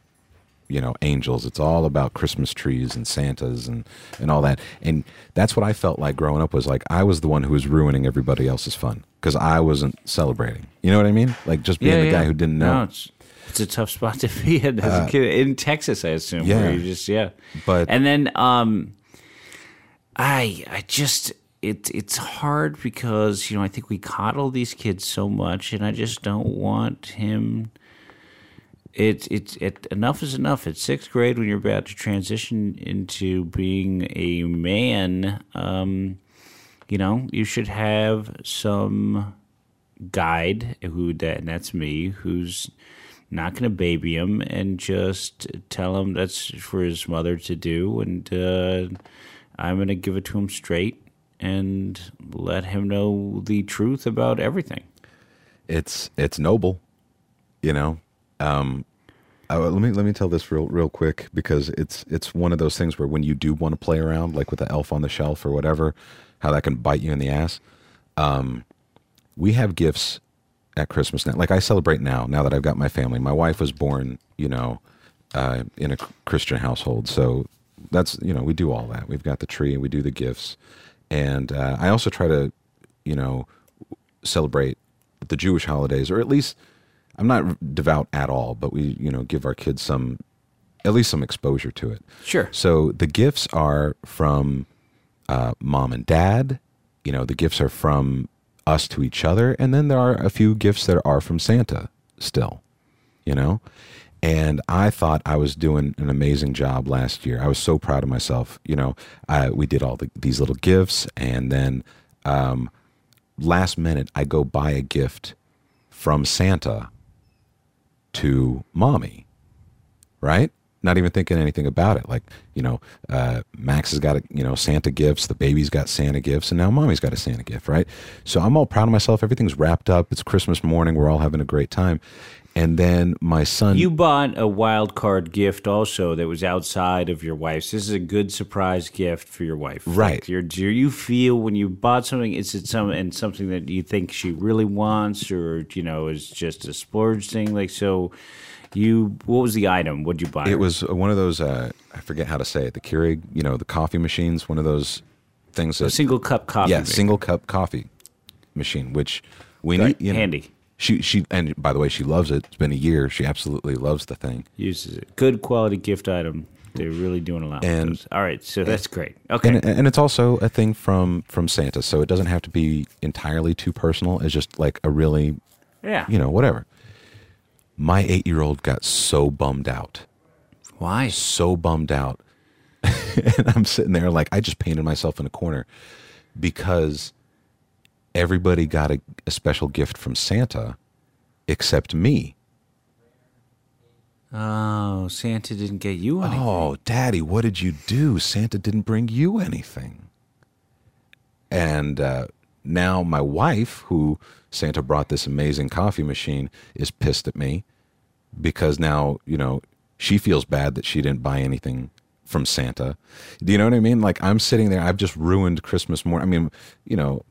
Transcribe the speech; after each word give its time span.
you 0.69 0.81
know 0.81 0.95
angels. 1.01 1.45
It's 1.45 1.59
all 1.59 1.85
about 1.85 2.13
Christmas 2.13 2.53
trees 2.53 2.95
and 2.95 3.07
Santas 3.07 3.67
and 3.67 3.87
and 4.19 4.29
all 4.31 4.41
that. 4.41 4.59
And 4.81 5.03
that's 5.33 5.55
what 5.55 5.63
I 5.65 5.73
felt 5.73 5.99
like 5.99 6.15
growing 6.15 6.41
up 6.41 6.53
was 6.53 6.67
like 6.67 6.83
I 6.89 7.03
was 7.03 7.21
the 7.21 7.27
one 7.27 7.43
who 7.43 7.53
was 7.53 7.67
ruining 7.67 8.05
everybody 8.05 8.47
else's 8.47 8.75
fun 8.75 9.03
because 9.21 9.35
I 9.35 9.59
wasn't 9.59 9.95
celebrating. 10.09 10.67
You 10.81 10.91
know 10.91 10.97
what 10.97 11.05
I 11.05 11.11
mean? 11.11 11.35
Like 11.45 11.61
just 11.61 11.79
being 11.79 11.93
Yeah, 11.93 11.99
the 12.01 12.05
yeah. 12.07 12.11
guy 12.11 12.25
who 12.25 12.33
didn't 12.33 12.57
know. 12.57 12.73
No, 12.79 12.83
it's, 12.83 13.11
it's 13.49 13.59
a 13.61 13.65
tough 13.65 13.89
spot 13.89 14.19
to 14.19 14.27
be 14.43 14.61
in 14.61 14.79
as 14.79 15.07
a 15.07 15.09
kid 15.09 15.23
in 15.39 15.55
Texas, 15.55 16.03
I 16.03 16.09
assume. 16.09 16.41
Uh, 16.41 16.45
yeah. 16.45 16.61
where 16.63 16.73
you 16.73 16.83
just 16.83 17.07
yeah. 17.07 17.29
But- 17.65 17.89
and 17.89 18.05
then 18.05 18.31
um, 18.35 18.93
I 20.15 20.63
I 20.69 20.83
just 20.87 21.31
it 21.61 21.89
it's 21.93 22.17
hard 22.17 22.81
because 22.81 23.49
you 23.49 23.57
know 23.57 23.63
I 23.63 23.67
think 23.67 23.89
we 23.89 23.97
coddle 23.97 24.51
these 24.51 24.73
kids 24.73 25.05
so 25.05 25.29
much, 25.29 25.73
and 25.73 25.85
I 25.85 25.91
just 25.91 26.21
don't 26.21 26.47
want 26.47 27.07
him. 27.07 27.71
It, 28.93 29.27
it, 29.31 29.61
it 29.61 29.85
enough 29.91 30.23
is 30.23 30.33
enough. 30.33 30.65
At 30.65 30.75
sixth 30.75 31.11
grade, 31.11 31.37
when 31.37 31.47
you're 31.47 31.59
about 31.59 31.85
to 31.85 31.93
transition 31.93 32.79
into 32.81 33.45
being 33.45 34.07
a 34.15 34.41
man, 34.43 35.43
um, 35.53 36.17
you 36.89 36.97
know, 36.97 37.27
you 37.31 37.43
should 37.43 37.67
have 37.67 38.35
some 38.43 39.35
guide 40.11 40.77
who 40.81 41.13
that 41.13 41.39
and 41.39 41.47
that's 41.47 41.73
me 41.73 42.09
who's 42.09 42.69
not 43.29 43.53
going 43.53 43.63
to 43.63 43.69
baby 43.69 44.15
him 44.15 44.41
and 44.41 44.79
just 44.79 45.47
tell 45.69 45.97
him 45.97 46.13
that's 46.13 46.47
for 46.61 46.81
his 46.81 47.07
mother 47.07 47.35
to 47.37 47.55
do 47.55 47.99
and 47.99 48.31
uh, 48.33 48.87
i'm 49.57 49.75
going 49.77 49.87
to 49.87 49.95
give 49.95 50.15
it 50.15 50.25
to 50.25 50.37
him 50.37 50.47
straight 50.47 51.06
and 51.39 52.11
let 52.33 52.65
him 52.65 52.87
know 52.87 53.41
the 53.45 53.63
truth 53.63 54.05
about 54.05 54.39
everything 54.39 54.83
it's 55.67 56.09
it's 56.17 56.39
noble, 56.39 56.79
you 57.61 57.73
know. 57.73 57.99
Um, 58.39 58.85
I, 59.49 59.57
let 59.57 59.81
me 59.81 59.91
let 59.91 60.05
me 60.05 60.13
tell 60.13 60.29
this 60.29 60.51
real 60.51 60.67
real 60.67 60.89
quick 60.89 61.27
because 61.33 61.69
it's 61.69 62.03
it's 62.07 62.33
one 62.33 62.51
of 62.51 62.59
those 62.59 62.77
things 62.77 62.97
where 62.97 63.07
when 63.07 63.23
you 63.23 63.33
do 63.33 63.53
want 63.53 63.73
to 63.73 63.77
play 63.77 63.99
around, 63.99 64.35
like 64.35 64.51
with 64.51 64.59
the 64.59 64.71
elf 64.71 64.91
on 64.91 65.01
the 65.01 65.09
shelf 65.09 65.45
or 65.45 65.51
whatever, 65.51 65.95
how 66.39 66.51
that 66.51 66.63
can 66.63 66.75
bite 66.75 67.01
you 67.01 67.11
in 67.11 67.19
the 67.19 67.29
ass. 67.29 67.59
Um, 68.15 68.65
we 69.35 69.53
have 69.53 69.75
gifts 69.75 70.19
at 70.75 70.89
Christmas 70.89 71.25
now. 71.25 71.33
Like 71.33 71.51
I 71.51 71.59
celebrate 71.59 72.01
now. 72.01 72.25
Now 72.25 72.43
that 72.43 72.53
I've 72.53 72.61
got 72.61 72.77
my 72.77 72.89
family, 72.89 73.19
my 73.19 73.31
wife 73.31 73.59
was 73.59 73.71
born, 73.71 74.19
you 74.37 74.49
know, 74.49 74.79
uh, 75.35 75.63
in 75.77 75.91
a 75.91 75.97
Christian 76.25 76.57
household, 76.57 77.07
so 77.07 77.45
that's 77.91 78.17
you 78.21 78.33
know 78.33 78.43
we 78.43 78.53
do 78.53 78.71
all 78.71 78.87
that. 78.87 79.07
We've 79.07 79.23
got 79.23 79.39
the 79.39 79.47
tree 79.47 79.73
and 79.73 79.81
we 79.81 79.89
do 79.89 80.01
the 80.01 80.11
gifts, 80.11 80.57
and 81.09 81.51
uh, 81.51 81.77
I 81.79 81.89
also 81.89 82.09
try 82.09 82.27
to, 82.27 82.51
you 83.05 83.15
know, 83.15 83.47
celebrate 84.23 84.77
the 85.27 85.37
Jewish 85.37 85.65
holidays, 85.65 86.11
or 86.11 86.19
at 86.19 86.27
least 86.27 86.55
I'm 87.17 87.27
not 87.27 87.73
devout 87.73 88.07
at 88.13 88.29
all, 88.29 88.55
but 88.55 88.71
we, 88.71 88.97
you 88.99 89.11
know, 89.11 89.23
give 89.23 89.45
our 89.45 89.55
kids 89.55 89.81
some, 89.81 90.19
at 90.85 90.93
least 90.93 91.09
some 91.09 91.23
exposure 91.23 91.71
to 91.71 91.91
it. 91.91 92.03
Sure. 92.23 92.49
So 92.51 92.91
the 92.91 93.07
gifts 93.07 93.47
are 93.53 93.95
from 94.05 94.65
uh, 95.27 95.53
mom 95.59 95.93
and 95.93 96.05
dad. 96.05 96.59
You 97.03 97.11
know, 97.11 97.25
the 97.25 97.35
gifts 97.35 97.61
are 97.61 97.69
from 97.69 98.29
us 98.65 98.87
to 98.89 99.01
each 99.01 99.23
other, 99.23 99.55
and 99.59 99.73
then 99.73 99.87
there 99.87 99.97
are 99.97 100.13
a 100.13 100.29
few 100.29 100.53
gifts 100.53 100.85
that 100.85 101.01
are 101.05 101.21
from 101.21 101.39
Santa 101.39 101.89
still. 102.19 102.61
You 103.25 103.35
know, 103.35 103.61
and 104.21 104.61
I 104.67 104.89
thought 104.89 105.21
I 105.25 105.35
was 105.35 105.55
doing 105.55 105.93
an 105.97 106.09
amazing 106.09 106.53
job 106.53 106.87
last 106.87 107.25
year. 107.25 107.41
I 107.41 107.47
was 107.47 107.59
so 107.59 107.77
proud 107.77 108.03
of 108.03 108.09
myself. 108.09 108.59
You 108.65 108.75
know, 108.75 108.95
I, 109.29 109.49
we 109.49 109.65
did 109.65 109.83
all 109.83 109.95
the, 109.95 110.09
these 110.15 110.39
little 110.39 110.55
gifts, 110.55 111.07
and 111.15 111.51
then 111.51 111.83
um, 112.25 112.69
last 113.37 113.77
minute 113.77 114.09
I 114.15 114.23
go 114.23 114.43
buy 114.43 114.71
a 114.71 114.81
gift 114.81 115.35
from 115.89 116.25
Santa 116.25 116.89
to 118.13 118.63
mommy, 118.73 119.25
right? 120.21 120.51
Not 120.83 120.97
even 120.97 121.11
thinking 121.11 121.37
anything 121.37 121.65
about 121.65 121.97
it. 121.97 122.07
Like, 122.07 122.23
you 122.53 122.61
know, 122.61 122.79
uh, 123.09 123.41
Max 123.57 123.91
has 123.91 123.99
got, 123.99 124.15
a, 124.15 124.23
you 124.29 124.43
know, 124.43 124.55
Santa 124.55 124.91
gifts, 124.91 125.27
the 125.27 125.35
baby's 125.35 125.69
got 125.69 125.89
Santa 125.89 126.19
gifts, 126.19 126.51
and 126.51 126.57
now 126.57 126.71
mommy's 126.71 126.99
got 126.99 127.13
a 127.13 127.17
Santa 127.17 127.43
gift, 127.43 127.67
right? 127.67 127.87
So 128.23 128.39
I'm 128.41 128.55
all 128.55 128.65
proud 128.65 128.83
of 128.83 128.91
myself. 128.91 129.23
Everything's 129.23 129.57
wrapped 129.57 129.89
up. 129.89 130.11
It's 130.11 130.23
Christmas 130.23 130.63
morning. 130.63 130.95
We're 130.95 131.09
all 131.09 131.19
having 131.19 131.41
a 131.41 131.45
great 131.45 131.71
time. 131.71 131.99
And 132.61 132.77
then 132.77 133.15
my 133.21 133.43
son. 133.43 133.77
you 133.77 133.89
bought 133.91 134.37
a 134.37 134.47
wild 134.47 134.95
card 134.95 135.31
gift 135.31 135.67
also 135.67 136.15
that 136.15 136.27
was 136.27 136.43
outside 136.43 137.07
of 137.09 137.23
your 137.23 137.35
wife's 137.35 137.71
this 137.71 137.83
is 137.83 137.91
a 137.91 137.99
good 138.15 138.31
surprise 138.33 138.89
gift 138.89 139.27
for 139.27 139.43
your 139.43 139.57
wife 139.67 139.83
Right. 139.85 140.27
Like, 140.27 140.47
do 140.49 140.65
you 140.81 140.89
feel 140.91 141.35
when 141.45 141.55
you 141.55 141.67
bought 141.69 142.05
something 142.05 142.33
is 142.33 142.55
it 142.55 142.67
some 142.67 142.89
and 142.91 143.13
something 143.13 143.49
that 143.49 143.69
you 143.69 143.83
think 143.83 144.11
she 144.11 144.31
really 144.31 144.65
wants 144.65 145.31
or 145.31 145.65
you 145.73 145.83
know 145.83 146.07
is 146.07 146.29
just 146.29 146.67
a 146.67 146.73
splurge 146.73 147.29
thing 147.29 147.53
like 147.53 147.69
so 147.69 148.11
you 148.73 149.15
what 149.25 149.41
was 149.41 149.53
the 149.53 149.67
item 149.67 150.03
what'd 150.03 150.21
you 150.21 150.27
buy 150.27 150.45
It 150.45 150.51
her? 150.51 150.57
was 150.57 150.81
one 150.83 151.09
of 151.09 151.17
those, 151.17 151.39
uh, 151.39 151.71
I 151.93 151.99
forget 152.01 152.27
how 152.27 152.37
to 152.37 152.45
say 152.45 152.65
it, 152.67 152.73
the 152.73 152.81
Keurig, 152.81 153.21
you 153.33 153.41
know, 153.41 153.55
the 153.55 153.65
coffee 153.65 153.97
machines, 153.97 154.49
one 154.49 154.57
of 154.57 154.65
those 154.65 155.01
things 155.53 155.79
a 155.81 155.89
single 155.89 156.19
cup 156.19 156.47
coffee 156.47 156.71
yeah, 156.71 156.79
maker. 156.79 156.91
single 156.91 157.17
cup 157.17 157.47
coffee 157.47 157.85
machine, 158.55 158.93
which 158.93 159.23
we 159.61 159.77
Right, 159.79 159.87
need. 159.99 160.05
You 160.07 160.13
know, 160.13 160.19
handy. 160.19 160.51
She, 160.79 161.01
she, 161.01 161.25
and 161.31 161.55
by 161.61 161.73
the 161.73 161.79
way, 161.79 161.89
she 161.89 162.03
loves 162.03 162.29
it. 162.29 162.45
It's 162.45 162.55
been 162.55 162.71
a 162.71 162.75
year. 162.75 163.09
She 163.09 163.25
absolutely 163.25 163.73
loves 163.75 164.05
the 164.05 164.15
thing. 164.15 164.45
uses 164.55 164.97
it 164.97 165.15
good 165.15 165.41
quality 165.41 165.77
gift 165.77 166.07
item 166.07 166.47
they're 166.75 166.91
really 166.91 167.19
doing 167.19 167.41
a 167.41 167.47
lot 167.47 167.65
And- 167.65 168.05
all 168.11 168.21
right 168.21 168.43
so 168.43 168.63
that's 168.63 168.85
great 168.85 169.15
okay 169.31 169.49
and 169.49 169.65
and 169.65 169.87
it's 169.87 169.97
also 169.97 170.37
a 170.37 170.49
thing 170.49 170.75
from 170.75 171.23
from 171.27 171.47
Santa, 171.47 171.81
so 171.81 172.01
it 172.01 172.07
doesn't 172.07 172.27
have 172.27 172.43
to 172.43 172.51
be 172.51 172.85
entirely 173.01 173.55
too 173.55 173.73
personal. 173.73 174.19
It's 174.19 174.31
just 174.33 174.59
like 174.59 174.79
a 174.83 174.89
really, 174.91 175.39
yeah 175.83 176.05
you 176.07 176.19
know, 176.19 176.29
whatever. 176.29 176.67
My 177.77 178.01
eight 178.07 178.27
year 178.27 178.41
old 178.41 178.61
got 178.61 178.83
so 178.85 179.31
bummed 179.31 179.67
out, 179.67 180.05
why 180.77 181.07
so 181.07 181.57
bummed 181.57 181.91
out, 181.91 182.19
and 182.83 183.51
I'm 183.55 183.65
sitting 183.65 183.93
there 183.93 184.11
like 184.11 184.29
I 184.31 184.39
just 184.39 184.59
painted 184.59 184.83
myself 184.83 185.19
in 185.19 185.25
a 185.25 185.31
corner 185.31 185.65
because 186.39 187.11
everybody 188.17 188.65
got 188.65 188.91
a, 188.91 188.99
a 189.25 189.31
special 189.31 189.67
gift 189.67 189.97
from 189.97 190.15
Santa 190.15 190.75
except 191.47 191.93
me. 191.95 192.35
oh 194.33 195.07
santa 195.07 195.55
didn't 195.55 195.77
get 195.77 195.97
you 195.97 196.21
anything 196.21 196.39
Oh, 196.41 196.75
Daddy, 196.83 197.21
what 197.21 197.43
did 197.43 197.61
you 197.61 197.71
do? 197.85 198.19
Santa 198.19 198.57
didn't 198.57 198.81
bring 198.81 199.07
you 199.07 199.39
anything. 199.39 200.09
And 201.49 202.01
uh, 202.01 202.27
now 202.63 203.03
my 203.03 203.21
wife, 203.21 203.79
who 203.87 204.19
Santa 204.51 204.81
brought 204.81 205.07
this 205.07 205.25
amazing 205.27 205.69
coffee 205.69 206.03
machine, 206.03 206.49
is 206.75 206.91
pissed 206.91 207.27
at 207.27 207.35
me 207.37 207.63
because 208.41 208.79
now, 208.79 209.17
you 209.25 209.37
know, 209.37 209.61
she 209.97 210.17
feels 210.17 210.43
bad 210.43 210.75
that 210.75 210.85
she 210.85 211.01
didn't 211.01 211.23
buy 211.23 211.39
anything 211.39 211.89
from 212.25 212.45
Santa. 212.45 212.97
Do 213.41 213.53
you 213.53 213.57
know 213.57 213.63
what 213.63 213.73
I 213.73 213.79
mean? 213.79 214.01
Like 214.01 214.21
I'm 214.21 214.39
sitting 214.39 214.69
there, 214.69 214.81
I've 214.81 214.97
just 214.97 215.15
ruined 215.15 215.63
Christmas 215.63 216.05
more. 216.05 216.19
I 216.21 216.25
mean, 216.25 216.51
you 216.83 216.97
know, 216.97 217.23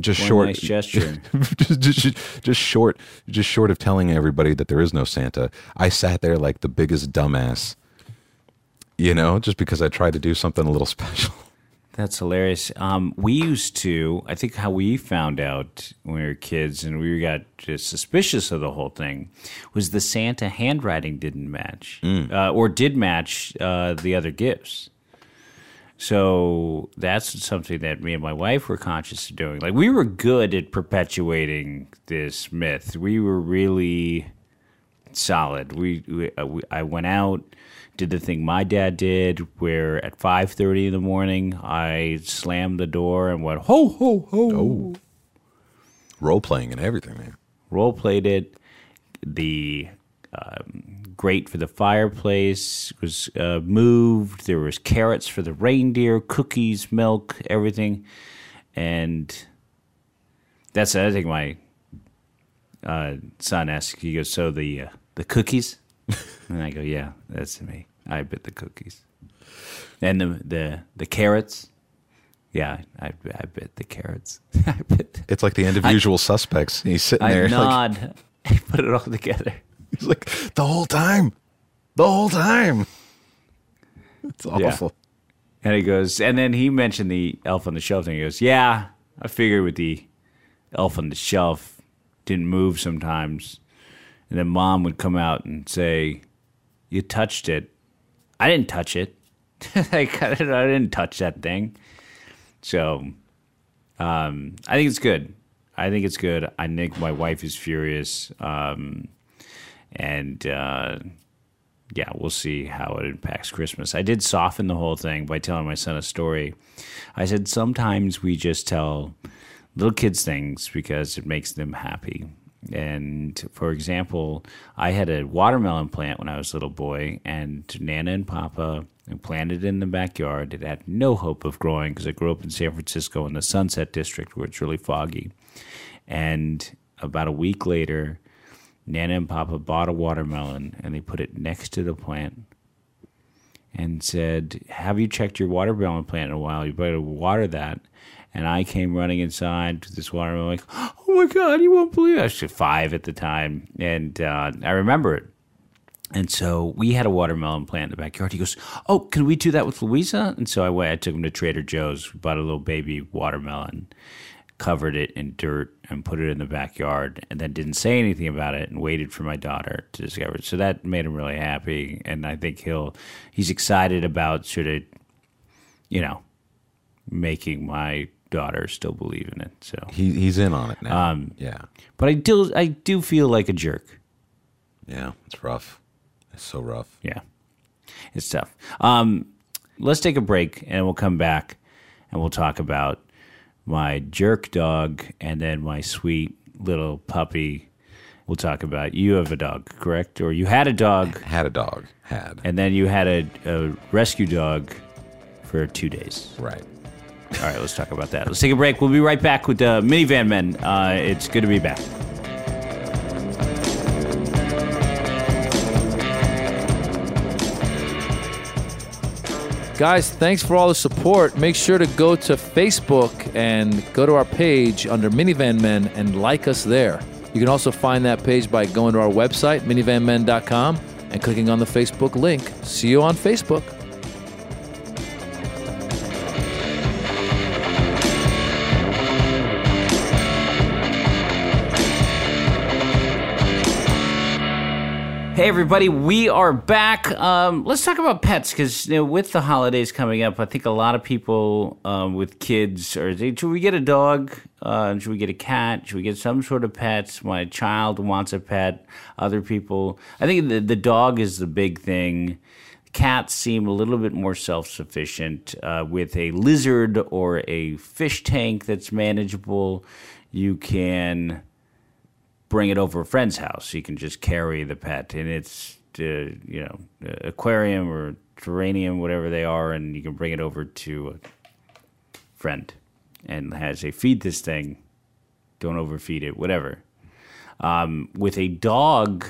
just 0.00 0.20
One 0.20 0.28
short 0.28 0.46
nice 0.48 0.60
gesture. 0.74 1.20
just, 1.56 1.80
just, 1.80 2.42
just 2.42 2.60
short 2.60 2.98
just 3.28 3.48
short 3.48 3.70
of 3.70 3.78
telling 3.78 4.10
everybody 4.10 4.54
that 4.54 4.68
there 4.68 4.80
is 4.80 4.94
no 4.94 5.04
santa 5.04 5.50
i 5.76 5.88
sat 5.88 6.22
there 6.22 6.38
like 6.38 6.60
the 6.60 6.68
biggest 6.68 7.12
dumbass 7.12 7.76
you 8.96 9.14
know 9.14 9.38
just 9.38 9.56
because 9.56 9.82
i 9.82 9.88
tried 9.88 10.12
to 10.14 10.18
do 10.18 10.34
something 10.34 10.66
a 10.66 10.70
little 10.70 10.86
special 10.98 11.34
That's 11.94 12.18
hilarious. 12.18 12.72
Um, 12.76 13.12
we 13.18 13.34
used 13.34 13.76
to, 13.84 14.22
I 14.26 14.34
think 14.34 14.54
how 14.54 14.70
we 14.70 14.96
found 14.96 15.38
out 15.38 15.92
when 16.04 16.14
we 16.16 16.22
were 16.26 16.34
kids 16.34 16.84
and 16.84 16.98
we 16.98 17.20
got 17.20 17.42
just 17.58 17.86
suspicious 17.86 18.50
of 18.50 18.62
the 18.62 18.70
whole 18.70 18.88
thing 18.88 19.28
was 19.74 19.90
the 19.90 20.00
Santa 20.00 20.48
handwriting 20.48 21.18
didn't 21.18 21.50
match 21.50 22.00
uh, 22.02 22.50
or 22.50 22.70
did 22.70 22.96
match 22.96 23.54
uh, 23.60 23.92
the 23.92 24.14
other 24.14 24.30
gifts. 24.30 24.88
So 26.02 26.90
that's 26.96 27.44
something 27.44 27.78
that 27.78 28.02
me 28.02 28.12
and 28.12 28.20
my 28.20 28.32
wife 28.32 28.68
were 28.68 28.76
conscious 28.76 29.30
of 29.30 29.36
doing. 29.36 29.60
Like 29.60 29.74
we 29.74 29.88
were 29.88 30.02
good 30.02 30.52
at 30.52 30.72
perpetuating 30.72 31.86
this 32.06 32.50
myth. 32.50 32.96
We 32.96 33.20
were 33.20 33.38
really 33.38 34.26
solid. 35.12 35.74
We, 35.74 36.02
we, 36.08 36.32
uh, 36.36 36.46
we 36.46 36.62
I 36.72 36.82
went 36.82 37.06
out, 37.06 37.54
did 37.96 38.10
the 38.10 38.18
thing 38.18 38.44
my 38.44 38.64
dad 38.64 38.96
did, 38.96 39.46
where 39.60 40.04
at 40.04 40.16
five 40.16 40.50
thirty 40.50 40.88
in 40.88 40.92
the 40.92 41.00
morning 41.00 41.54
I 41.62 42.18
slammed 42.24 42.80
the 42.80 42.88
door 42.88 43.30
and 43.30 43.44
went 43.44 43.60
ho 43.60 43.90
ho 43.90 44.26
ho. 44.28 44.94
role 46.20 46.40
playing 46.40 46.72
and 46.72 46.80
everything 46.80 47.16
man 47.16 47.36
Role 47.70 47.92
played 47.92 48.26
it. 48.26 48.56
The 49.24 49.88
um, 50.32 51.01
grate 51.22 51.48
for 51.48 51.56
the 51.56 51.68
fireplace 51.68 52.92
was 53.00 53.30
uh, 53.36 53.60
moved. 53.62 54.44
There 54.44 54.58
was 54.58 54.76
carrots 54.76 55.28
for 55.28 55.40
the 55.40 55.52
reindeer, 55.52 56.18
cookies, 56.18 56.90
milk, 56.90 57.36
everything, 57.48 58.04
and 58.74 59.46
that's 60.72 60.96
I 60.96 61.12
think 61.12 61.26
my 61.26 61.56
uh, 62.84 63.14
son 63.38 63.68
asks, 63.68 64.02
he 64.02 64.14
goes, 64.14 64.30
"So 64.30 64.50
the 64.50 64.82
uh, 64.82 64.88
the 65.14 65.22
cookies?" 65.22 65.78
and 66.48 66.60
I 66.60 66.70
go, 66.70 66.80
"Yeah, 66.80 67.12
that's 67.28 67.62
me. 67.62 67.86
I 68.08 68.22
bit 68.22 68.42
the 68.42 68.50
cookies." 68.50 69.04
And 70.00 70.20
the 70.20 70.26
the 70.44 70.80
the 70.96 71.06
carrots. 71.06 71.68
Yeah, 72.50 72.80
I 72.98 73.12
I 73.32 73.44
bit 73.46 73.76
the 73.76 73.84
carrots. 73.84 74.40
I 74.66 74.72
bit. 74.88 75.22
It's 75.28 75.44
like 75.44 75.54
the 75.54 75.66
end 75.66 75.76
of 75.76 75.86
Usual 75.86 76.18
Suspects. 76.18 76.82
He's 76.82 77.04
sitting 77.04 77.28
I 77.28 77.32
there, 77.32 77.48
like, 77.48 77.50
nod. 77.52 78.14
I 78.44 78.58
put 78.68 78.80
it 78.80 78.92
all 78.92 78.98
together. 78.98 79.54
He's 80.02 80.08
like 80.08 80.24
the 80.54 80.64
whole 80.66 80.86
time, 80.86 81.32
the 81.96 82.06
whole 82.06 82.28
time. 82.28 82.86
It's 84.24 84.44
Yeah. 84.44 84.68
awful. 84.68 84.92
And 85.64 85.74
he 85.74 85.82
goes, 85.82 86.20
and 86.20 86.36
then 86.36 86.52
he 86.52 86.70
mentioned 86.70 87.10
the 87.10 87.38
elf 87.44 87.66
on 87.66 87.74
the 87.74 87.80
shelf 87.80 88.04
thing. 88.04 88.16
He 88.16 88.22
goes, 88.22 88.40
Yeah, 88.40 88.86
I 89.20 89.28
figured 89.28 89.62
with 89.64 89.76
the 89.76 90.04
elf 90.72 90.98
on 90.98 91.08
the 91.08 91.14
shelf 91.14 91.80
didn't 92.24 92.46
move 92.48 92.80
sometimes. 92.80 93.60
And 94.30 94.38
then 94.38 94.48
mom 94.48 94.82
would 94.84 94.98
come 94.98 95.16
out 95.16 95.44
and 95.44 95.68
say, 95.68 96.22
You 96.90 97.02
touched 97.02 97.48
it. 97.48 97.70
I 98.40 98.48
didn't 98.48 98.68
touch 98.68 98.96
it. 98.96 99.16
like, 99.92 100.20
I 100.22 100.34
didn't 100.34 100.52
I 100.52 100.66
didn't 100.66 100.90
touch 100.90 101.18
that 101.18 101.40
thing. 101.42 101.76
So 102.62 103.06
um, 104.00 104.56
I 104.66 104.74
think 104.76 104.88
it's 104.88 104.98
good. 104.98 105.32
I 105.76 105.90
think 105.90 106.04
it's 106.04 106.16
good. 106.16 106.50
I 106.58 106.66
think 106.66 106.98
my 106.98 107.12
wife 107.12 107.44
is 107.44 107.56
furious. 107.56 108.32
Um, 108.40 109.08
and 109.96 110.46
uh, 110.46 110.98
yeah, 111.94 112.10
we'll 112.14 112.30
see 112.30 112.64
how 112.64 112.98
it 113.00 113.06
impacts 113.06 113.50
Christmas. 113.50 113.94
I 113.94 114.02
did 114.02 114.22
soften 114.22 114.66
the 114.66 114.76
whole 114.76 114.96
thing 114.96 115.26
by 115.26 115.38
telling 115.38 115.66
my 115.66 115.74
son 115.74 115.96
a 115.96 116.02
story. 116.02 116.54
I 117.16 117.24
said 117.24 117.48
sometimes 117.48 118.22
we 118.22 118.36
just 118.36 118.66
tell 118.66 119.14
little 119.76 119.92
kids 119.92 120.24
things 120.24 120.70
because 120.72 121.18
it 121.18 121.26
makes 121.26 121.52
them 121.52 121.72
happy. 121.72 122.26
And 122.72 123.42
for 123.52 123.72
example, 123.72 124.44
I 124.76 124.92
had 124.92 125.10
a 125.10 125.24
watermelon 125.24 125.88
plant 125.88 126.18
when 126.18 126.28
I 126.28 126.38
was 126.38 126.52
a 126.52 126.56
little 126.56 126.70
boy, 126.70 127.20
and 127.24 127.64
Nana 127.80 128.12
and 128.12 128.26
Papa 128.26 128.86
planted 129.22 129.64
it 129.64 129.66
in 129.66 129.80
the 129.80 129.86
backyard. 129.86 130.54
It 130.54 130.62
had 130.62 130.86
no 130.86 131.16
hope 131.16 131.44
of 131.44 131.58
growing 131.58 131.92
because 131.92 132.06
I 132.06 132.12
grew 132.12 132.30
up 132.30 132.44
in 132.44 132.50
San 132.50 132.70
Francisco 132.70 133.26
in 133.26 133.34
the 133.34 133.42
Sunset 133.42 133.92
District 133.92 134.36
where 134.36 134.46
it's 134.46 134.60
really 134.60 134.76
foggy. 134.76 135.32
And 136.06 136.76
about 136.98 137.28
a 137.28 137.32
week 137.32 137.66
later, 137.66 138.20
Nana 138.86 139.16
and 139.16 139.28
Papa 139.28 139.58
bought 139.58 139.88
a 139.88 139.92
watermelon 139.92 140.80
and 140.82 140.94
they 140.94 141.00
put 141.00 141.20
it 141.20 141.38
next 141.38 141.72
to 141.74 141.82
the 141.82 141.94
plant 141.94 142.44
and 143.74 144.02
said, 144.02 144.64
Have 144.68 144.98
you 144.98 145.08
checked 145.08 145.38
your 145.38 145.48
watermelon 145.48 146.04
plant 146.04 146.30
in 146.30 146.32
a 146.32 146.38
while? 146.38 146.66
You 146.66 146.72
better 146.72 147.00
water 147.00 147.46
that. 147.48 147.80
And 148.34 148.48
I 148.48 148.64
came 148.64 148.96
running 148.96 149.20
inside 149.20 149.82
to 149.82 149.94
this 149.94 150.12
watermelon, 150.12 150.48
like, 150.48 150.64
Oh 150.70 151.14
my 151.14 151.26
God, 151.26 151.60
you 151.60 151.70
won't 151.70 151.92
believe 151.92 152.16
it. 152.16 152.20
I 152.20 152.24
was 152.24 152.40
five 152.40 152.94
at 152.94 153.04
the 153.04 153.12
time. 153.12 153.68
And 153.78 154.20
uh, 154.20 154.52
I 154.62 154.70
remember 154.70 155.14
it. 155.14 155.24
And 156.14 156.30
so 156.30 156.74
we 156.76 156.92
had 156.92 157.06
a 157.06 157.10
watermelon 157.10 157.64
plant 157.64 157.84
in 157.84 157.90
the 157.90 157.96
backyard. 157.96 158.32
He 158.32 158.38
goes, 158.38 158.56
"Oh, 158.86 159.00
can 159.00 159.24
we 159.24 159.34
do 159.34 159.50
that 159.52 159.64
with 159.64 159.80
Louisa?" 159.80 160.34
And 160.36 160.46
so 160.46 160.62
I 160.62 160.68
went. 160.68 160.92
I 160.92 160.96
took 160.96 161.14
him 161.14 161.22
to 161.22 161.30
Trader 161.30 161.62
Joe's. 161.62 162.12
We 162.12 162.20
bought 162.20 162.36
a 162.36 162.42
little 162.42 162.58
baby 162.58 163.00
watermelon, 163.00 163.88
covered 164.62 164.94
it 164.94 165.10
in 165.12 165.34
dirt, 165.36 165.74
and 165.90 166.04
put 166.04 166.20
it 166.20 166.30
in 166.30 166.38
the 166.38 166.44
backyard. 166.46 167.26
And 167.30 167.40
then 167.40 167.52
didn't 167.52 167.74
say 167.74 167.98
anything 167.98 168.28
about 168.28 168.54
it, 168.54 168.70
and 168.70 168.80
waited 168.80 169.12
for 169.12 169.24
my 169.24 169.36
daughter 169.36 169.88
to 169.92 170.02
discover 170.02 170.36
it. 170.36 170.44
So 170.44 170.56
that 170.56 170.84
made 170.84 171.04
him 171.04 171.14
really 171.14 171.36
happy, 171.36 172.00
and 172.04 172.24
I 172.26 172.36
think 172.36 172.60
he'll 172.60 172.94
he's 173.32 173.50
excited 173.50 174.04
about 174.04 174.46
sort 174.46 174.66
of, 174.68 174.82
you 175.88 176.00
know, 176.00 176.22
making 177.10 177.66
my 177.66 178.08
daughter 178.30 178.68
still 178.68 178.92
believe 178.92 179.28
in 179.34 179.40
it. 179.42 179.52
So, 179.60 179.76
He 179.90 180.12
he's 180.12 180.38
in 180.38 180.52
on 180.54 180.70
it 180.70 180.80
now. 180.80 181.10
Um, 181.10 181.32
yeah, 181.36 181.62
but 181.96 182.08
I 182.08 182.14
do 182.14 182.52
I 182.54 182.66
do 182.66 183.02
feel 183.02 183.28
like 183.28 183.48
a 183.48 183.52
jerk. 183.52 184.00
yeah, 184.86 185.12
it's 185.26 185.42
rough. 185.42 185.80
It's 186.32 186.44
so 186.44 186.60
rough. 186.60 186.98
Yeah, 187.02 187.20
it's 188.14 188.28
tough. 188.28 188.54
Um, 188.80 189.26
let's 189.78 190.00
take 190.00 190.16
a 190.16 190.20
break 190.22 190.64
and 190.66 190.84
we'll 190.84 190.94
come 190.94 191.18
back 191.18 191.56
and 192.10 192.20
we'll 192.20 192.30
talk 192.30 192.58
about 192.58 193.00
my 193.66 194.00
jerk 194.00 194.50
dog 194.50 195.04
and 195.20 195.40
then 195.40 195.62
my 195.62 195.80
sweet 195.80 196.36
little 196.58 196.98
puppy. 196.98 197.68
We'll 198.26 198.36
talk 198.36 198.62
about 198.62 198.94
you 198.94 199.14
have 199.14 199.32
a 199.32 199.36
dog, 199.36 199.68
correct? 199.78 200.20
Or 200.20 200.32
you 200.32 200.46
had 200.46 200.66
a 200.66 200.72
dog 200.72 201.20
Had 201.22 201.46
a 201.46 201.50
dog. 201.50 201.86
Had 202.02 202.40
and 202.44 202.56
then 202.56 202.72
you 202.72 202.86
had 202.86 203.06
a, 203.08 203.26
a 203.46 203.72
rescue 203.90 204.26
dog 204.26 204.72
for 205.42 205.66
two 205.66 205.88
days. 205.88 206.34
right. 206.38 206.62
All 207.40 207.46
right, 207.46 207.58
let's 207.58 207.74
talk 207.74 207.90
about 207.92 208.10
that. 208.10 208.26
Let's 208.26 208.40
take 208.40 208.52
a 208.52 208.56
break. 208.56 208.80
We'll 208.80 208.90
be 208.90 209.00
right 209.00 209.20
back 209.20 209.48
with 209.48 209.56
the 209.58 209.80
minivan 209.82 210.28
men. 210.28 210.56
Uh, 210.62 210.96
it's 210.98 211.28
good 211.28 211.40
to 211.40 211.46
be 211.46 211.58
back. 211.58 211.80
Guys, 219.82 220.08
thanks 220.08 220.44
for 220.44 220.54
all 220.54 220.68
the 220.68 220.76
support. 220.76 221.36
Make 221.36 221.56
sure 221.56 221.76
to 221.76 221.88
go 221.96 222.14
to 222.14 222.34
Facebook 222.34 223.34
and 223.34 223.84
go 223.92 224.06
to 224.06 224.14
our 224.14 224.24
page 224.24 224.86
under 224.86 225.10
Minivan 225.10 225.60
Men 225.60 225.88
and 225.96 226.22
like 226.22 226.46
us 226.46 226.62
there. 226.62 227.00
You 227.34 227.40
can 227.40 227.48
also 227.48 227.72
find 227.72 228.04
that 228.04 228.22
page 228.22 228.48
by 228.48 228.64
going 228.66 228.92
to 228.92 229.00
our 229.00 229.08
website, 229.08 229.62
minivanmen.com, 229.62 230.78
and 231.10 231.20
clicking 231.20 231.50
on 231.50 231.58
the 231.58 231.64
Facebook 231.64 232.14
link. 232.14 232.48
See 232.62 232.90
you 232.90 233.02
on 233.02 233.16
Facebook. 233.16 233.81
Hey 245.42 245.48
everybody, 245.48 245.88
we 245.88 246.28
are 246.28 246.52
back. 246.52 247.10
Um, 247.18 247.64
let's 247.64 247.84
talk 247.84 247.98
about 247.98 248.22
pets 248.22 248.52
because 248.52 248.86
you 248.86 248.94
know, 248.94 249.04
with 249.04 249.32
the 249.32 249.40
holidays 249.40 249.90
coming 249.90 250.22
up, 250.22 250.38
I 250.38 250.44
think 250.44 250.66
a 250.66 250.70
lot 250.70 250.94
of 250.94 251.02
people 251.02 251.80
um, 251.84 252.14
with 252.14 252.38
kids 252.38 252.96
are. 252.96 253.16
Should 253.16 253.42
we 253.42 253.58
get 253.58 253.74
a 253.74 253.80
dog? 253.80 254.38
Uh, 254.62 254.96
should 255.00 255.10
we 255.10 255.18
get 255.18 255.30
a 255.30 255.34
cat? 255.34 255.88
Should 255.88 255.96
we 255.96 256.02
get 256.02 256.16
some 256.16 256.44
sort 256.44 256.62
of 256.62 256.72
pets? 256.72 257.24
My 257.24 257.44
child 257.44 257.98
wants 257.98 258.32
a 258.32 258.38
pet. 258.38 258.86
Other 259.18 259.42
people, 259.42 259.98
I 260.20 260.26
think 260.26 260.48
the 260.48 260.60
the 260.60 260.76
dog 260.76 261.18
is 261.18 261.38
the 261.38 261.48
big 261.48 261.80
thing. 261.80 262.38
Cats 262.92 263.34
seem 263.34 263.66
a 263.66 263.72
little 263.72 263.98
bit 263.98 264.12
more 264.12 264.36
self 264.36 264.68
sufficient. 264.68 265.56
Uh, 265.60 265.84
with 265.90 266.16
a 266.16 266.30
lizard 266.30 267.00
or 267.10 267.42
a 267.48 267.78
fish 267.78 268.22
tank 268.22 268.66
that's 268.66 268.92
manageable, 268.92 269.84
you 270.30 270.54
can 270.54 271.42
bring 272.52 272.68
it 272.68 272.76
over 272.76 273.00
a 273.00 273.06
friend's 273.06 273.38
house. 273.38 273.72
You 273.72 273.80
can 273.80 273.96
just 273.96 274.20
carry 274.20 274.62
the 274.62 274.76
pet 274.76 275.14
in 275.14 275.26
its, 275.26 275.78
uh, 275.98 276.36
you 276.44 276.68
know, 276.68 276.78
aquarium 277.22 277.90
or 277.90 278.14
terrarium, 278.36 278.98
whatever 278.98 279.30
they 279.30 279.42
are, 279.42 279.72
and 279.72 279.96
you 279.96 280.02
can 280.02 280.12
bring 280.12 280.32
it 280.32 280.38
over 280.38 280.62
to 280.62 281.18
a 281.18 282.18
friend 282.34 282.70
and 283.24 283.54
has 283.54 283.80
say, 283.80 283.90
feed 283.90 284.20
this 284.20 284.42
thing, 284.42 284.76
don't 285.60 285.78
overfeed 285.78 286.22
it, 286.22 286.36
whatever. 286.36 286.84
Um, 287.60 288.10
with 288.14 288.36
a 288.36 288.48
dog, 288.48 289.24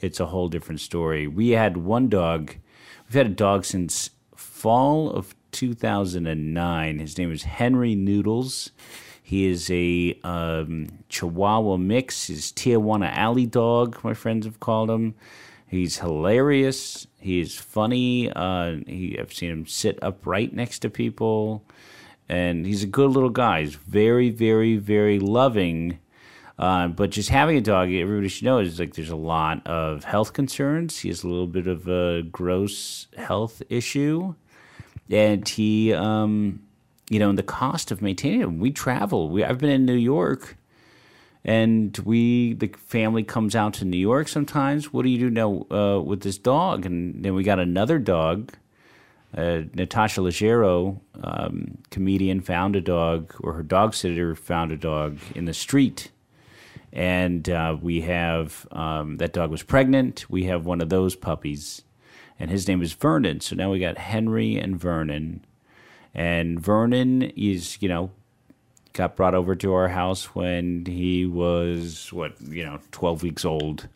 it's 0.00 0.18
a 0.18 0.26
whole 0.26 0.48
different 0.48 0.80
story. 0.80 1.28
We 1.28 1.50
had 1.50 1.76
one 1.76 2.08
dog. 2.08 2.56
We've 3.06 3.14
had 3.14 3.26
a 3.26 3.30
dog 3.30 3.66
since 3.66 4.10
fall 4.34 5.10
of 5.10 5.32
2009. 5.52 6.98
His 6.98 7.18
name 7.18 7.30
is 7.30 7.44
Henry 7.44 7.94
Noodles. 7.94 8.72
He 9.28 9.44
is 9.44 9.70
a 9.70 10.18
um, 10.24 10.88
Chihuahua 11.10 11.76
mix. 11.76 12.28
He's 12.28 12.50
Tijuana 12.50 13.14
Alley 13.14 13.44
Dog, 13.44 14.02
my 14.02 14.14
friends 14.14 14.46
have 14.46 14.58
called 14.58 14.88
him. 14.88 15.16
He's 15.66 15.98
hilarious. 15.98 17.06
He's 17.20 17.54
funny. 17.54 18.32
Uh, 18.34 18.76
he, 18.86 19.18
I've 19.20 19.34
seen 19.34 19.50
him 19.50 19.66
sit 19.66 19.98
upright 20.00 20.54
next 20.54 20.78
to 20.78 20.88
people. 20.88 21.62
And 22.30 22.64
he's 22.64 22.82
a 22.82 22.86
good 22.86 23.10
little 23.10 23.28
guy. 23.28 23.60
He's 23.64 23.74
very, 23.74 24.30
very, 24.30 24.78
very 24.78 25.18
loving. 25.18 25.98
Uh, 26.58 26.88
but 26.88 27.10
just 27.10 27.28
having 27.28 27.58
a 27.58 27.60
dog, 27.60 27.92
everybody 27.92 28.28
should 28.28 28.46
know 28.46 28.60
is 28.60 28.80
like 28.80 28.94
there's 28.94 29.10
a 29.10 29.14
lot 29.16 29.66
of 29.66 30.04
health 30.04 30.32
concerns. 30.32 31.00
He 31.00 31.08
has 31.08 31.22
a 31.22 31.28
little 31.28 31.46
bit 31.46 31.66
of 31.66 31.86
a 31.86 32.22
gross 32.22 33.08
health 33.18 33.60
issue, 33.68 34.36
and 35.10 35.46
he, 35.46 35.92
um, 35.92 36.62
you 37.08 37.18
know, 37.18 37.30
and 37.30 37.38
the 37.38 37.42
cost 37.42 37.90
of 37.90 38.02
maintaining 38.02 38.40
him. 38.40 38.58
We 38.58 38.70
travel. 38.70 39.30
We 39.30 39.44
I've 39.44 39.58
been 39.58 39.70
in 39.70 39.86
New 39.86 39.94
York, 39.94 40.56
and 41.44 41.96
we 41.98 42.54
the 42.54 42.68
family 42.68 43.22
comes 43.22 43.54
out 43.56 43.74
to 43.74 43.84
New 43.84 43.98
York 43.98 44.28
sometimes. 44.28 44.92
What 44.92 45.02
do 45.02 45.08
you 45.08 45.18
do 45.18 45.30
now 45.30 45.66
uh, 45.70 46.00
with 46.00 46.22
this 46.22 46.38
dog? 46.38 46.86
And 46.86 47.24
then 47.24 47.34
we 47.34 47.42
got 47.42 47.58
another 47.58 47.98
dog. 47.98 48.52
Uh, 49.36 49.62
Natasha 49.74 50.22
Leggero, 50.22 51.00
um, 51.22 51.78
comedian, 51.90 52.40
found 52.40 52.74
a 52.76 52.80
dog, 52.80 53.34
or 53.40 53.52
her 53.52 53.62
dog 53.62 53.94
sitter 53.94 54.34
found 54.34 54.72
a 54.72 54.76
dog 54.76 55.18
in 55.34 55.44
the 55.44 55.52
street 55.52 56.10
and 56.92 57.48
uh, 57.48 57.76
we 57.80 58.00
have 58.02 58.66
um, 58.72 59.18
that 59.18 59.32
dog 59.32 59.50
was 59.50 59.62
pregnant. 59.62 60.28
We 60.28 60.44
have 60.44 60.64
one 60.66 60.80
of 60.80 60.88
those 60.88 61.14
puppies, 61.14 61.82
and 62.38 62.50
his 62.50 62.66
name 62.66 62.82
is 62.82 62.92
Vernon. 62.92 63.40
So 63.40 63.56
now 63.56 63.70
we 63.70 63.78
got 63.78 63.98
Henry 63.98 64.56
and 64.56 64.78
Vernon, 64.78 65.44
and 66.14 66.60
Vernon 66.60 67.22
is 67.22 67.78
you 67.80 67.88
know 67.88 68.10
got 68.92 69.14
brought 69.14 69.34
over 69.34 69.54
to 69.54 69.72
our 69.72 69.88
house 69.88 70.34
when 70.34 70.84
he 70.86 71.24
was 71.24 72.12
what 72.12 72.40
you 72.40 72.64
know 72.64 72.80
12 72.90 73.22
weeks 73.22 73.44
old, 73.44 73.88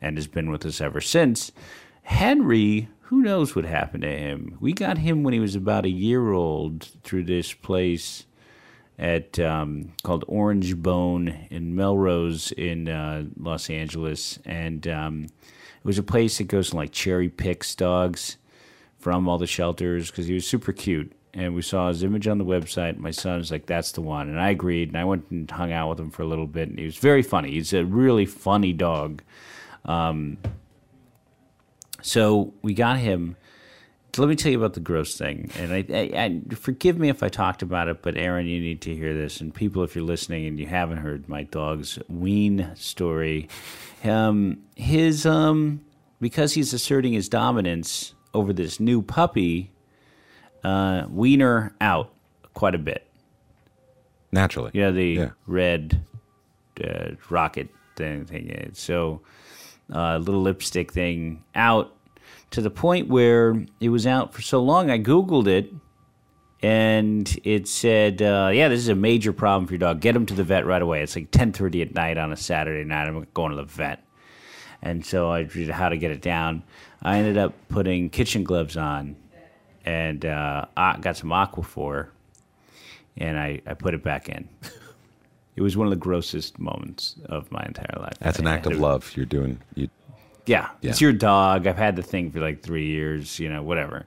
and 0.00 0.16
has 0.16 0.26
been 0.26 0.50
with 0.50 0.64
us 0.64 0.80
ever 0.80 1.00
since. 1.00 1.52
Henry, 2.02 2.88
who 3.02 3.22
knows 3.22 3.54
what 3.54 3.64
happened 3.64 4.02
to 4.02 4.08
him? 4.08 4.56
We 4.60 4.72
got 4.72 4.98
him 4.98 5.22
when 5.22 5.34
he 5.34 5.40
was 5.40 5.54
about 5.54 5.84
a 5.84 5.90
year 5.90 6.32
old 6.32 6.88
through 7.04 7.24
this 7.24 7.52
place 7.52 8.24
at 8.98 9.38
um, 9.38 9.92
called 10.02 10.24
Orange 10.28 10.76
Bone 10.76 11.46
in 11.50 11.74
Melrose 11.74 12.52
in 12.52 12.88
uh, 12.88 13.24
Los 13.38 13.70
Angeles, 13.70 14.38
and 14.44 14.86
um, 14.88 15.24
it 15.24 15.84
was 15.84 15.98
a 15.98 16.02
place 16.02 16.38
that 16.38 16.44
goes 16.44 16.70
and 16.70 16.78
like 16.78 16.92
cherry 16.92 17.28
picks 17.28 17.74
dogs 17.74 18.36
from 18.98 19.28
all 19.28 19.38
the 19.38 19.46
shelters 19.46 20.10
because 20.10 20.26
he 20.26 20.34
was 20.34 20.46
super 20.46 20.72
cute. 20.72 21.12
And 21.32 21.54
we 21.54 21.62
saw 21.62 21.88
his 21.88 22.02
image 22.02 22.26
on 22.26 22.38
the 22.38 22.44
website. 22.44 22.96
My 22.96 23.12
son 23.12 23.38
was 23.38 23.52
like, 23.52 23.66
"That's 23.66 23.92
the 23.92 24.00
one," 24.00 24.28
and 24.28 24.40
I 24.40 24.50
agreed. 24.50 24.88
And 24.88 24.98
I 24.98 25.04
went 25.04 25.30
and 25.30 25.48
hung 25.48 25.72
out 25.72 25.88
with 25.88 26.00
him 26.00 26.10
for 26.10 26.22
a 26.22 26.26
little 26.26 26.48
bit, 26.48 26.68
and 26.68 26.78
he 26.78 26.84
was 26.84 26.96
very 26.96 27.22
funny. 27.22 27.52
He's 27.52 27.72
a 27.72 27.84
really 27.84 28.26
funny 28.26 28.72
dog. 28.72 29.22
Um, 29.84 30.38
so 32.02 32.52
we 32.62 32.74
got 32.74 32.98
him. 32.98 33.36
Let 34.18 34.28
me 34.28 34.34
tell 34.34 34.50
you 34.50 34.58
about 34.58 34.74
the 34.74 34.80
gross 34.80 35.16
thing, 35.16 35.52
and 35.56 35.72
I, 35.72 35.84
I, 35.88 36.24
I 36.24 36.54
forgive 36.56 36.98
me 36.98 37.10
if 37.10 37.22
I 37.22 37.28
talked 37.28 37.62
about 37.62 37.86
it, 37.86 38.02
but 38.02 38.16
Aaron, 38.16 38.46
you 38.46 38.60
need 38.60 38.80
to 38.82 38.94
hear 38.94 39.14
this, 39.14 39.40
and 39.40 39.54
people, 39.54 39.84
if 39.84 39.94
you're 39.94 40.04
listening 40.04 40.46
and 40.46 40.58
you 40.58 40.66
haven't 40.66 40.98
heard 40.98 41.28
my 41.28 41.44
dog's 41.44 41.96
wean 42.08 42.72
story, 42.74 43.48
um, 44.02 44.58
his 44.74 45.26
um, 45.26 45.84
because 46.20 46.54
he's 46.54 46.72
asserting 46.72 47.12
his 47.12 47.28
dominance 47.28 48.14
over 48.34 48.52
this 48.52 48.80
new 48.80 49.00
puppy, 49.00 49.70
uh, 50.64 51.06
wiener 51.08 51.74
out 51.80 52.12
quite 52.54 52.74
a 52.74 52.78
bit. 52.78 53.06
Naturally. 54.32 54.70
You 54.74 54.82
know 54.82 54.92
the 54.92 55.04
Yeah. 55.12 55.30
red 55.46 56.04
uh, 56.82 57.10
rocket 57.28 57.68
thing. 57.96 58.24
thing. 58.24 58.70
So 58.74 59.20
uh, 59.92 60.18
little 60.18 60.42
lipstick 60.42 60.92
thing 60.92 61.42
out 61.54 61.94
to 62.52 62.60
the 62.62 62.70
point 62.70 63.08
where 63.08 63.64
it 63.80 63.88
was 63.88 64.06
out 64.06 64.32
for 64.32 64.40
so 64.42 64.62
long. 64.62 64.90
I 64.90 64.98
googled 64.98 65.46
it, 65.48 65.72
and 66.62 67.38
it 67.44 67.66
said, 67.68 68.22
uh, 68.22 68.50
"Yeah, 68.52 68.68
this 68.68 68.80
is 68.80 68.88
a 68.88 68.94
major 68.94 69.32
problem 69.32 69.66
for 69.66 69.72
your 69.74 69.78
dog. 69.78 70.00
Get 70.00 70.14
him 70.14 70.26
to 70.26 70.34
the 70.34 70.44
vet 70.44 70.66
right 70.66 70.82
away. 70.82 71.02
It's 71.02 71.16
like 71.16 71.30
ten 71.30 71.52
thirty 71.52 71.82
at 71.82 71.94
night 71.94 72.18
on 72.18 72.32
a 72.32 72.36
Saturday 72.36 72.84
night. 72.84 73.08
I'm 73.08 73.26
going 73.34 73.50
to 73.50 73.56
the 73.56 73.64
vet." 73.64 74.04
And 74.82 75.04
so 75.04 75.30
I 75.30 75.40
read 75.40 75.68
how 75.70 75.90
to 75.90 75.96
get 75.98 76.10
it 76.10 76.22
down. 76.22 76.62
I 77.02 77.18
ended 77.18 77.36
up 77.36 77.52
putting 77.68 78.08
kitchen 78.10 78.44
gloves 78.44 78.76
on, 78.78 79.16
and 79.84 80.24
uh, 80.24 80.66
I 80.76 80.98
got 80.98 81.16
some 81.16 81.30
Aquaphor, 81.30 82.08
and 83.16 83.38
I, 83.38 83.60
I 83.66 83.74
put 83.74 83.94
it 83.94 84.02
back 84.02 84.28
in. 84.28 84.48
It 85.56 85.62
was 85.62 85.76
one 85.76 85.86
of 85.86 85.90
the 85.90 85.96
grossest 85.96 86.58
moments 86.58 87.16
of 87.26 87.50
my 87.52 87.62
entire 87.66 87.94
life. 88.00 88.14
That's 88.20 88.38
an 88.38 88.46
act 88.46 88.64
of 88.66 88.78
love. 88.78 89.12
You're 89.14 89.26
doing. 89.26 89.60
You, 89.74 89.90
yeah, 90.46 90.70
Yeah. 90.80 90.90
it's 90.90 91.00
your 91.02 91.12
dog. 91.12 91.66
I've 91.66 91.76
had 91.76 91.96
the 91.96 92.02
thing 92.02 92.30
for 92.30 92.40
like 92.40 92.62
three 92.62 92.86
years, 92.86 93.38
you 93.38 93.50
know, 93.50 93.62
whatever. 93.62 94.06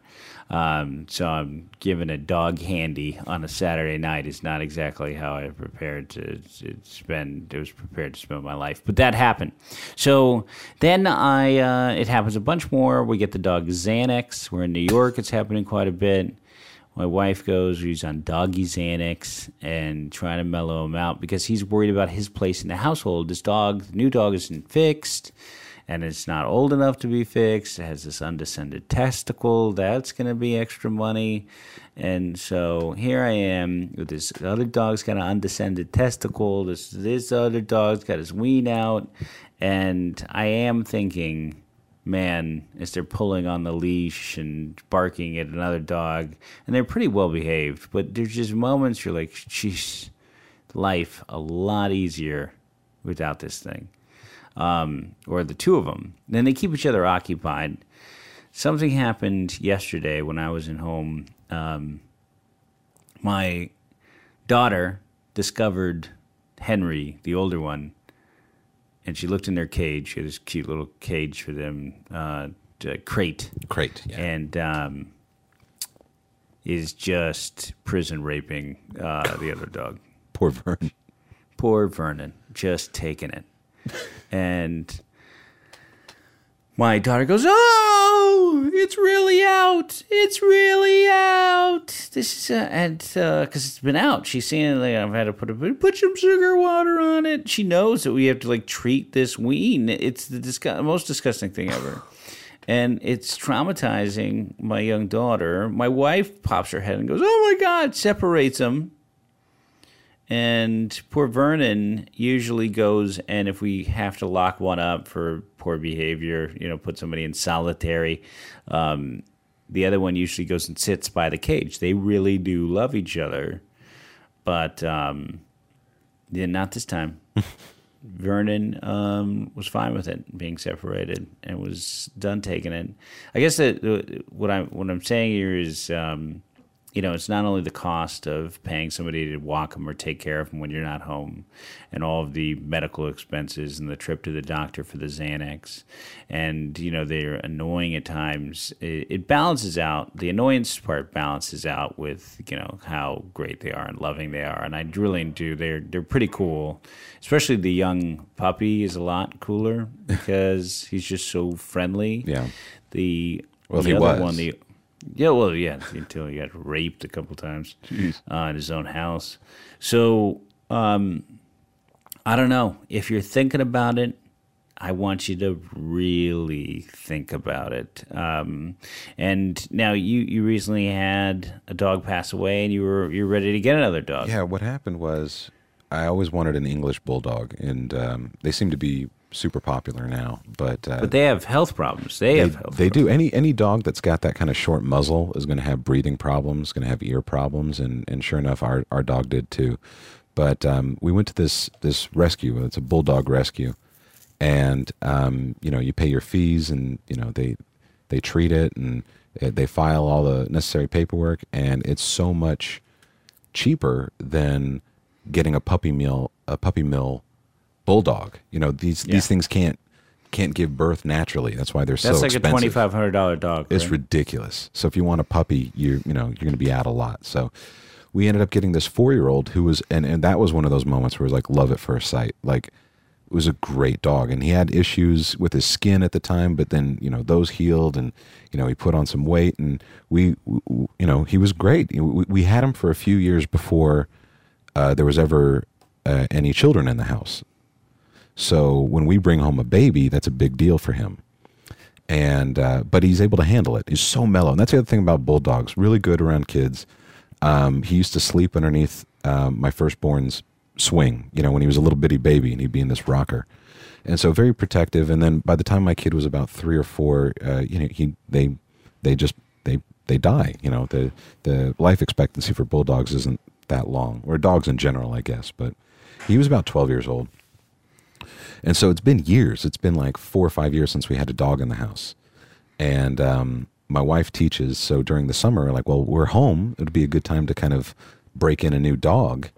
Um, 0.53 1.07
so 1.09 1.27
I'm 1.27 1.67
giving 1.79 2.11
a 2.11 2.17
dog 2.17 2.59
handy 2.59 3.19
on 3.25 3.43
a 3.43 3.47
Saturday 3.47 3.97
night 3.97 4.27
is 4.27 4.43
not 4.43 4.61
exactly 4.61 5.15
how 5.15 5.35
I 5.35 5.49
prepared 5.49 6.11
to, 6.11 6.39
spend. 6.83 7.51
It 7.51 7.57
was 7.57 7.71
prepared 7.71 8.13
to 8.13 8.19
spend 8.19 8.43
my 8.43 8.53
life, 8.53 8.83
but 8.85 8.97
that 8.97 9.15
happened. 9.15 9.53
So 9.95 10.45
then 10.79 11.07
I, 11.07 11.57
uh, 11.57 11.95
it 11.95 12.07
happens 12.07 12.35
a 12.35 12.39
bunch 12.39 12.71
more. 12.71 13.03
We 13.03 13.17
get 13.17 13.31
the 13.31 13.39
dog 13.39 13.65
Xanax. 13.67 14.51
We're 14.51 14.65
in 14.65 14.73
New 14.73 14.87
York. 14.91 15.17
It's 15.17 15.31
happening 15.31 15.65
quite 15.65 15.87
a 15.87 15.91
bit. 15.91 16.35
My 16.95 17.07
wife 17.07 17.43
goes, 17.43 17.81
he's 17.81 18.03
on 18.03 18.21
doggy 18.21 18.65
Xanax 18.65 19.49
and 19.63 20.11
trying 20.11 20.37
to 20.37 20.43
mellow 20.43 20.85
him 20.85 20.93
out 20.93 21.19
because 21.19 21.45
he's 21.45 21.65
worried 21.65 21.89
about 21.89 22.09
his 22.09 22.29
place 22.29 22.61
in 22.61 22.67
the 22.67 22.75
household. 22.75 23.27
This 23.27 23.41
dog, 23.41 23.85
the 23.85 23.97
new 23.97 24.11
dog, 24.11 24.35
isn't 24.35 24.69
fixed 24.69 25.31
and 25.87 26.03
it's 26.03 26.27
not 26.27 26.45
old 26.45 26.71
enough 26.71 26.97
to 26.99 27.07
be 27.07 27.23
fixed. 27.23 27.79
It 27.79 27.83
has 27.83 28.03
this 28.03 28.21
undescended 28.21 28.89
testicle. 28.89 29.73
That's 29.73 30.11
going 30.11 30.27
to 30.27 30.35
be 30.35 30.57
extra 30.57 30.89
money. 30.89 31.47
And 31.95 32.39
so 32.39 32.91
here 32.93 33.23
I 33.23 33.31
am 33.31 33.93
with 33.95 34.07
this 34.07 34.31
other 34.43 34.65
dog's 34.65 35.03
got 35.03 35.17
an 35.17 35.23
undescended 35.23 35.91
testicle. 35.93 36.63
This 36.63 36.89
this 36.89 37.31
other 37.31 37.61
dog's 37.61 38.03
got 38.03 38.17
his 38.17 38.33
wean 38.33 38.67
out, 38.67 39.07
and 39.59 40.25
I 40.29 40.45
am 40.45 40.83
thinking, 40.83 41.61
man, 42.05 42.67
as 42.79 42.91
they're 42.91 43.03
pulling 43.03 43.45
on 43.45 43.63
the 43.63 43.73
leash 43.73 44.37
and 44.37 44.81
barking 44.89 45.37
at 45.37 45.47
another 45.47 45.79
dog, 45.79 46.35
and 46.65 46.75
they're 46.75 46.83
pretty 46.83 47.09
well 47.09 47.29
behaved, 47.29 47.91
but 47.91 48.15
there's 48.15 48.33
just 48.33 48.53
moments 48.53 49.05
you're 49.05 49.13
like, 49.13 49.31
jeez, 49.31 50.09
life 50.73 51.23
a 51.29 51.37
lot 51.37 51.91
easier 51.91 52.53
without 53.03 53.39
this 53.39 53.59
thing 53.59 53.89
um, 54.55 55.15
or 55.27 55.43
the 55.43 55.53
two 55.53 55.75
of 55.75 55.85
them. 55.85 56.13
Then 56.27 56.45
they 56.45 56.53
keep 56.53 56.73
each 56.73 56.85
other 56.85 57.05
occupied. 57.05 57.77
Something 58.51 58.91
happened 58.91 59.59
yesterday 59.59 60.21
when 60.21 60.37
I 60.37 60.49
was 60.49 60.67
in 60.67 60.77
home. 60.77 61.25
Um, 61.49 62.01
my 63.21 63.69
daughter 64.47 64.99
discovered 65.33 66.09
Henry, 66.59 67.19
the 67.23 67.33
older 67.33 67.59
one, 67.59 67.93
and 69.05 69.17
she 69.17 69.27
looked 69.27 69.47
in 69.47 69.55
their 69.55 69.65
cage. 69.65 70.09
She 70.09 70.19
had 70.19 70.27
this 70.27 70.37
cute 70.37 70.67
little 70.67 70.89
cage 70.99 71.41
for 71.41 71.51
them, 71.51 71.93
uh, 72.13 72.49
crate, 73.05 73.49
crate. 73.69 74.03
Yeah. 74.05 74.19
and 74.19 74.57
um, 74.57 75.11
is 76.63 76.93
just 76.93 77.73
prison 77.83 78.23
raping 78.23 78.77
uh, 78.99 79.35
the 79.37 79.51
other 79.51 79.65
dog 79.65 79.99
Poor 80.31 80.51
Vernon. 80.51 80.91
poor 81.57 81.87
Vernon 81.87 82.33
just 82.53 82.93
taking 82.93 83.31
it. 83.31 83.43
and 84.31 85.01
my 86.75 86.97
daughter 86.97 87.25
goes, 87.25 87.43
"Oh, 87.45 88.69
it's 88.73 88.97
really 88.97 89.43
out! 89.43 90.01
It's 90.09 90.41
really 90.41 91.07
out!" 91.07 92.09
This 92.13 92.49
is 92.49 92.51
uh, 92.51 92.67
and 92.71 92.97
because 92.97 93.67
it's 93.67 93.79
been 93.79 93.95
out, 93.95 94.25
she's 94.25 94.47
seen 94.47 94.65
it. 94.65 94.75
Like, 94.75 94.95
I've 94.95 95.13
had 95.13 95.25
to 95.25 95.33
put 95.33 95.49
a, 95.51 95.73
put 95.73 95.97
some 95.97 96.15
sugar 96.15 96.57
water 96.57 96.99
on 96.99 97.25
it. 97.25 97.47
She 97.47 97.63
knows 97.63 98.03
that 98.03 98.13
we 98.13 98.25
have 98.25 98.39
to 98.39 98.49
like 98.49 98.65
treat 98.65 99.11
this 99.11 99.37
wean. 99.37 99.87
It's 99.87 100.25
the 100.27 100.39
disgu- 100.39 100.83
most 100.83 101.05
disgusting 101.05 101.51
thing 101.51 101.71
ever. 101.71 102.01
And 102.67 102.99
it's 103.03 103.37
traumatizing 103.37 104.59
my 104.59 104.79
young 104.79 105.07
daughter. 105.07 105.69
My 105.69 105.89
wife 105.89 106.41
pops 106.41 106.71
her 106.71 106.79
head 106.79 106.97
and 106.97 107.07
goes, 107.07 107.21
"Oh 107.23 107.51
my 107.51 107.63
God!" 107.63 107.95
Separates 107.95 108.57
them, 108.57 108.91
and 110.29 111.01
poor 111.09 111.27
Vernon 111.27 112.07
usually 112.13 112.69
goes, 112.69 113.19
and 113.27 113.47
if 113.47 113.61
we 113.61 113.83
have 113.83 114.17
to 114.17 114.25
lock 114.25 114.59
one 114.59 114.79
up 114.79 115.07
for 115.07 115.41
poor 115.57 115.77
behavior, 115.77 116.53
you 116.59 116.67
know, 116.67 116.77
put 116.77 116.97
somebody 116.97 117.23
in 117.23 117.33
solitary, 117.33 118.23
um, 118.69 119.23
the 119.69 119.85
other 119.85 119.99
one 119.99 120.15
usually 120.15 120.45
goes 120.45 120.67
and 120.67 120.79
sits 120.79 121.09
by 121.09 121.29
the 121.29 121.37
cage. 121.37 121.79
They 121.79 121.93
really 121.93 122.37
do 122.37 122.67
love 122.67 122.95
each 122.95 123.17
other, 123.17 123.61
but 124.43 124.83
um, 124.83 125.41
yeah, 126.31 126.45
not 126.45 126.71
this 126.71 126.85
time. 126.85 127.19
Vernon 128.03 128.79
um, 128.83 129.51
was 129.55 129.65
fine 129.65 129.93
with 129.93 130.09
it 130.09 130.37
being 130.37 130.57
separated 130.57 131.25
and 131.41 131.59
was 131.59 132.11
done 132.19 132.41
taking 132.41 132.73
it. 132.73 132.89
I 133.33 133.39
guess 133.39 133.55
that 133.57 134.23
what 134.29 134.51
I'm 134.51 134.67
what 134.67 134.89
I'm 134.89 135.01
saying 135.01 135.31
here 135.31 135.57
is, 135.57 135.89
um, 135.89 136.43
you 136.93 137.01
know, 137.01 137.13
it's 137.13 137.27
not 137.27 137.43
only 137.43 137.61
the 137.61 137.71
cost 137.71 138.27
of 138.27 138.61
paying 138.63 138.91
somebody 138.91 139.29
to 139.31 139.37
walk 139.37 139.73
them 139.73 139.89
or 139.89 139.93
take 139.95 140.19
care 140.19 140.39
of 140.39 140.51
them 140.51 140.59
when 140.59 140.69
you're 140.69 140.83
not 140.83 141.01
home, 141.01 141.45
and 141.91 142.03
all 142.03 142.21
of 142.23 142.33
the 142.33 142.55
medical 142.55 143.07
expenses 143.07 143.79
and 143.79 143.89
the 143.89 143.95
trip 143.95 144.21
to 144.23 144.31
the 144.31 144.41
doctor 144.43 144.83
for 144.83 144.97
the 144.97 145.07
Xanax, 145.07 145.83
and 146.29 146.77
you 146.77 146.91
know 146.91 147.03
they're 147.03 147.35
annoying 147.35 147.95
at 147.95 148.05
times. 148.05 148.73
It, 148.79 149.07
it 149.09 149.27
balances 149.27 149.77
out. 149.77 150.15
The 150.15 150.29
annoyance 150.29 150.77
part 150.79 151.11
balances 151.11 151.65
out 151.65 151.97
with 151.97 152.39
you 152.47 152.57
know 152.57 152.79
how 152.85 153.25
great 153.33 153.61
they 153.61 153.71
are 153.71 153.87
and 153.87 153.99
loving 153.99 154.31
they 154.31 154.43
are, 154.43 154.63
and 154.63 154.75
I 154.75 154.85
really 154.95 155.23
do. 155.23 155.55
They're 155.55 155.79
they're 155.81 156.03
pretty 156.03 156.27
cool. 156.27 156.81
Especially 157.21 157.55
the 157.55 157.71
young 157.73 158.27
puppy 158.35 158.83
is 158.83 158.95
a 158.95 159.01
lot 159.01 159.39
cooler 159.39 159.87
because 160.05 160.85
he's 160.85 161.05
just 161.05 161.29
so 161.31 161.53
friendly. 161.55 162.23
Yeah. 162.27 162.47
The 162.91 163.43
Well, 163.69 163.81
the 163.81 163.89
he 163.89 163.95
other 163.95 164.01
was. 164.01 164.19
one, 164.21 164.35
the 164.35 164.53
yeah, 165.15 165.29
well, 165.29 165.53
yeah, 165.53 165.79
until 165.91 166.27
he 166.27 166.37
got 166.37 166.49
raped 166.53 167.03
a 167.03 167.07
couple 167.07 167.35
times 167.35 167.75
uh, 168.31 168.37
in 168.49 168.55
his 168.55 168.71
own 168.71 168.85
house. 168.85 169.37
So 169.79 170.41
um, 170.69 171.23
I 172.25 172.35
don't 172.35 172.49
know 172.49 172.77
if 172.89 173.11
you're 173.11 173.21
thinking 173.21 173.61
about 173.61 173.97
it. 173.97 174.17
I 174.77 174.91
want 174.91 175.29
you 175.29 175.35
to 175.37 175.61
really 175.75 176.81
think 176.81 177.31
about 177.31 177.71
it. 177.71 178.03
Um, 178.11 178.75
and 179.17 179.71
now 179.71 179.93
you, 179.93 180.21
you 180.21 180.43
recently 180.43 180.87
had 180.87 181.61
a 181.67 181.73
dog 181.73 182.03
pass 182.03 182.33
away, 182.33 182.65
and 182.65 182.73
you 182.73 182.81
were 182.81 183.11
you're 183.11 183.27
ready 183.27 183.53
to 183.53 183.59
get 183.59 183.75
another 183.77 184.01
dog. 184.01 184.27
Yeah, 184.27 184.41
what 184.41 184.61
happened 184.61 184.99
was 184.99 185.51
I 185.91 186.05
always 186.05 186.31
wanted 186.31 186.55
an 186.55 186.65
English 186.65 186.99
bulldog, 186.99 187.53
and 187.59 187.93
um, 187.93 188.31
they 188.41 188.51
seem 188.51 188.71
to 188.71 188.77
be 188.77 189.09
super 189.33 189.59
popular 189.59 190.07
now. 190.07 190.41
But, 190.57 190.87
uh, 190.87 191.01
But 191.01 191.11
they 191.11 191.21
have 191.21 191.45
health 191.45 191.75
problems. 191.75 192.19
They, 192.19 192.33
they, 192.33 192.39
have 192.39 192.55
health. 192.55 192.77
they 192.77 192.89
do. 192.89 193.07
Any 193.07 193.33
any 193.33 193.53
dog 193.53 193.83
that's 193.83 194.01
got 194.01 194.21
that 194.21 194.35
kind 194.35 194.49
of 194.49 194.57
short 194.57 194.83
muzzle 194.83 195.33
is 195.35 195.45
going 195.45 195.57
to 195.57 195.63
have 195.63 195.83
breathing 195.83 196.17
problems, 196.17 196.71
going 196.71 196.83
to 196.83 196.89
have 196.89 197.03
ear 197.03 197.21
problems, 197.21 197.79
and, 197.79 198.03
and 198.07 198.23
sure 198.23 198.39
enough, 198.39 198.63
our, 198.63 198.85
our 198.91 199.03
dog 199.03 199.29
did 199.29 199.51
too. 199.51 199.77
But 200.35 200.65
um, 200.65 200.97
we 201.01 201.11
went 201.11 201.27
to 201.27 201.33
this 201.33 201.69
this 201.81 202.13
rescue. 202.15 202.63
It's 202.63 202.77
a 202.77 202.81
bulldog 202.81 203.29
rescue, 203.29 203.73
and 204.39 204.91
um, 205.01 205.55
you 205.61 205.69
know 205.69 205.79
you 205.79 205.93
pay 205.93 206.07
your 206.07 206.21
fees, 206.21 206.69
and 206.69 206.99
you 207.07 207.15
know 207.15 207.31
they 207.31 207.55
they 208.09 208.19
treat 208.19 208.51
it, 208.51 208.75
and 208.75 209.03
they 209.39 209.65
file 209.65 210.05
all 210.05 210.23
the 210.23 210.49
necessary 210.49 210.87
paperwork, 210.87 211.41
and 211.51 211.85
it's 211.85 212.01
so 212.01 212.33
much 212.33 212.81
cheaper 213.53 214.11
than 214.17 214.81
getting 215.31 215.55
a 215.55 215.59
puppy 215.59 215.91
mill 215.91 216.31
a 216.47 216.57
puppy 216.57 216.83
mill 216.83 217.23
bulldog. 217.85 218.37
You 218.51 218.59
know 218.59 218.71
these 218.71 219.05
Yeah. 219.05 219.13
these 219.15 219.27
things 219.27 219.47
can't 219.47 219.79
can't 220.31 220.53
give 220.55 220.75
birth 220.75 221.05
naturally. 221.05 221.53
That's 221.55 221.73
why 221.73 221.85
they're 221.85 221.93
That's 221.93 222.03
so 222.03 222.09
like 222.09 222.15
expensive. 222.25 222.41
That's 222.41 222.43
like 222.45 222.49
a 222.49 222.61
twenty 222.61 222.69
five 222.69 222.91
hundred 222.93 223.11
dollar 223.11 223.35
dog. 223.35 223.67
It's 223.69 223.85
right? 223.85 223.91
ridiculous. 223.91 224.69
So 224.73 224.87
if 224.87 224.95
you 224.95 225.03
want 225.03 225.21
a 225.21 225.23
puppy, 225.23 225.71
you 225.75 226.01
you 226.05 226.13
know 226.13 226.25
you're 226.27 226.35
going 226.35 226.51
to 226.51 226.57
be 226.57 226.71
out 226.71 226.85
a 226.85 226.91
lot. 226.91 227.25
So 227.25 227.51
we 228.13 228.27
ended 228.27 228.41
up 228.41 228.49
getting 228.49 228.71
this 228.73 228.85
four 228.87 229.13
year 229.13 229.27
old 229.27 229.49
who 229.49 229.63
was 229.63 229.81
and 229.89 230.05
and 230.05 230.23
that 230.23 230.39
was 230.39 230.51
one 230.53 230.65
of 230.65 230.71
those 230.71 230.85
moments 230.85 231.19
where 231.19 231.25
it 231.25 231.31
was 231.31 231.33
like 231.33 231.49
love 231.49 231.71
at 231.71 231.79
first 231.79 232.09
sight. 232.09 232.35
Like 232.43 232.67
it 232.67 233.33
was 233.33 233.47
a 233.47 233.53
great 233.53 234.01
dog, 234.01 234.29
and 234.31 234.43
he 234.43 234.49
had 234.49 234.73
issues 234.75 235.35
with 235.37 235.53
his 235.53 235.65
skin 235.65 236.03
at 236.03 236.11
the 236.11 236.19
time, 236.19 236.55
but 236.55 236.69
then 236.69 236.97
you 237.01 237.09
know 237.09 237.23
those 237.23 237.51
healed, 237.51 237.97
and 237.97 238.11
you 238.51 238.59
know 238.59 238.67
he 238.67 238.75
put 238.75 238.93
on 238.95 239.05
some 239.05 239.25
weight, 239.25 239.57
and 239.59 239.83
we 240.09 240.35
w- 240.45 240.61
w- 240.67 240.87
you 240.99 241.05
know 241.07 241.23
he 241.23 241.37
was 241.37 241.51
great. 241.53 241.91
We, 241.91 241.99
we 242.27 242.43
had 242.43 242.63
him 242.63 242.73
for 242.73 242.89
a 242.91 242.95
few 242.95 243.17
years 243.17 243.45
before 243.47 244.07
uh, 244.75 244.93
there 244.93 245.05
was 245.05 245.17
ever 245.17 245.63
uh, 246.05 246.27
any 246.31 246.53
children 246.53 246.87
in 246.87 246.97
the 246.97 247.05
house. 247.05 247.43
So 248.35 248.79
when 248.79 249.05
we 249.05 249.17
bring 249.17 249.39
home 249.39 249.59
a 249.59 249.63
baby, 249.63 250.09
that's 250.09 250.27
a 250.27 250.31
big 250.31 250.57
deal 250.57 250.77
for 250.77 250.93
him 250.93 251.19
and 252.09 252.59
uh, 252.59 252.83
but 252.83 253.03
he's 253.03 253.21
able 253.21 253.37
to 253.37 253.43
handle 253.43 253.77
it. 253.77 253.87
He's 253.87 254.01
so 254.01 254.25
mellow, 254.25 254.51
and 254.51 254.59
that's 254.59 254.71
the 254.71 254.79
other 254.79 254.85
thing 254.85 254.99
about 254.99 255.25
bulldogs. 255.25 255.77
Really 255.77 255.99
good 255.99 256.21
around 256.21 256.47
kids. 256.47 256.85
Um, 257.41 257.83
he 257.83 257.95
used 257.95 258.13
to 258.13 258.19
sleep 258.19 258.55
underneath 258.55 259.05
um, 259.23 259.59
my 259.59 259.71
firstborn's 259.71 260.43
swing. 260.77 261.29
You 261.33 261.43
know, 261.43 261.51
when 261.51 261.61
he 261.61 261.67
was 261.67 261.77
a 261.77 261.81
little 261.81 261.97
bitty 261.97 262.17
baby, 262.17 262.51
and 262.51 262.61
he'd 262.61 262.71
be 262.71 262.81
in 262.81 262.87
this 262.87 263.07
rocker, 263.07 263.45
and 264.05 264.19
so 264.19 264.31
very 264.31 264.53
protective. 264.53 265.09
And 265.09 265.21
then 265.23 265.39
by 265.39 265.55
the 265.55 265.63
time 265.63 265.83
my 265.83 265.95
kid 265.95 266.13
was 266.13 266.25
about 266.25 266.49
three 266.49 266.77
or 266.77 266.83
four, 266.83 267.33
uh, 267.43 267.61
you 267.61 267.79
know, 267.79 267.87
he 267.89 268.15
they 268.27 268.55
they 269.01 269.15
just 269.15 269.35
they 269.63 269.79
they 270.07 270.17
die. 270.17 270.55
You 270.61 270.69
know, 270.69 270.87
the 270.87 271.11
the 271.43 271.73
life 271.79 272.01
expectancy 272.01 272.53
for 272.53 272.65
bulldogs 272.65 273.13
isn't 273.13 273.39
that 273.69 273.87
long, 273.87 274.21
or 274.25 274.37
dogs 274.37 274.67
in 274.67 274.77
general, 274.77 275.13
I 275.13 275.21
guess. 275.21 275.51
But 275.51 275.73
he 276.27 276.37
was 276.37 276.47
about 276.47 276.65
twelve 276.65 276.89
years 276.89 277.07
old. 277.07 277.27
And 278.63 278.75
so 278.75 278.89
it's 278.89 279.01
been 279.01 279.19
years. 279.19 279.65
It's 279.65 279.77
been 279.77 279.95
like 279.95 280.17
four 280.17 280.45
or 280.45 280.49
five 280.49 280.73
years 280.73 280.91
since 280.91 281.09
we 281.09 281.15
had 281.15 281.29
a 281.29 281.33
dog 281.33 281.61
in 281.61 281.69
the 281.69 281.75
house. 281.75 282.15
And 282.79 283.19
um, 283.21 283.67
my 283.87 284.01
wife 284.01 284.31
teaches. 284.31 284.77
So 284.77 285.03
during 285.03 285.27
the 285.27 285.33
summer, 285.33 285.71
like, 285.71 285.87
well, 285.87 286.03
we're 286.03 286.25
home. 286.25 286.75
It 286.77 286.85
would 286.85 286.93
be 286.93 287.03
a 287.03 287.07
good 287.07 287.23
time 287.23 287.45
to 287.47 287.53
kind 287.53 287.73
of 287.73 287.93
break 288.35 288.63
in 288.63 288.73
a 288.73 288.79
new 288.79 288.95
dog. 288.95 289.49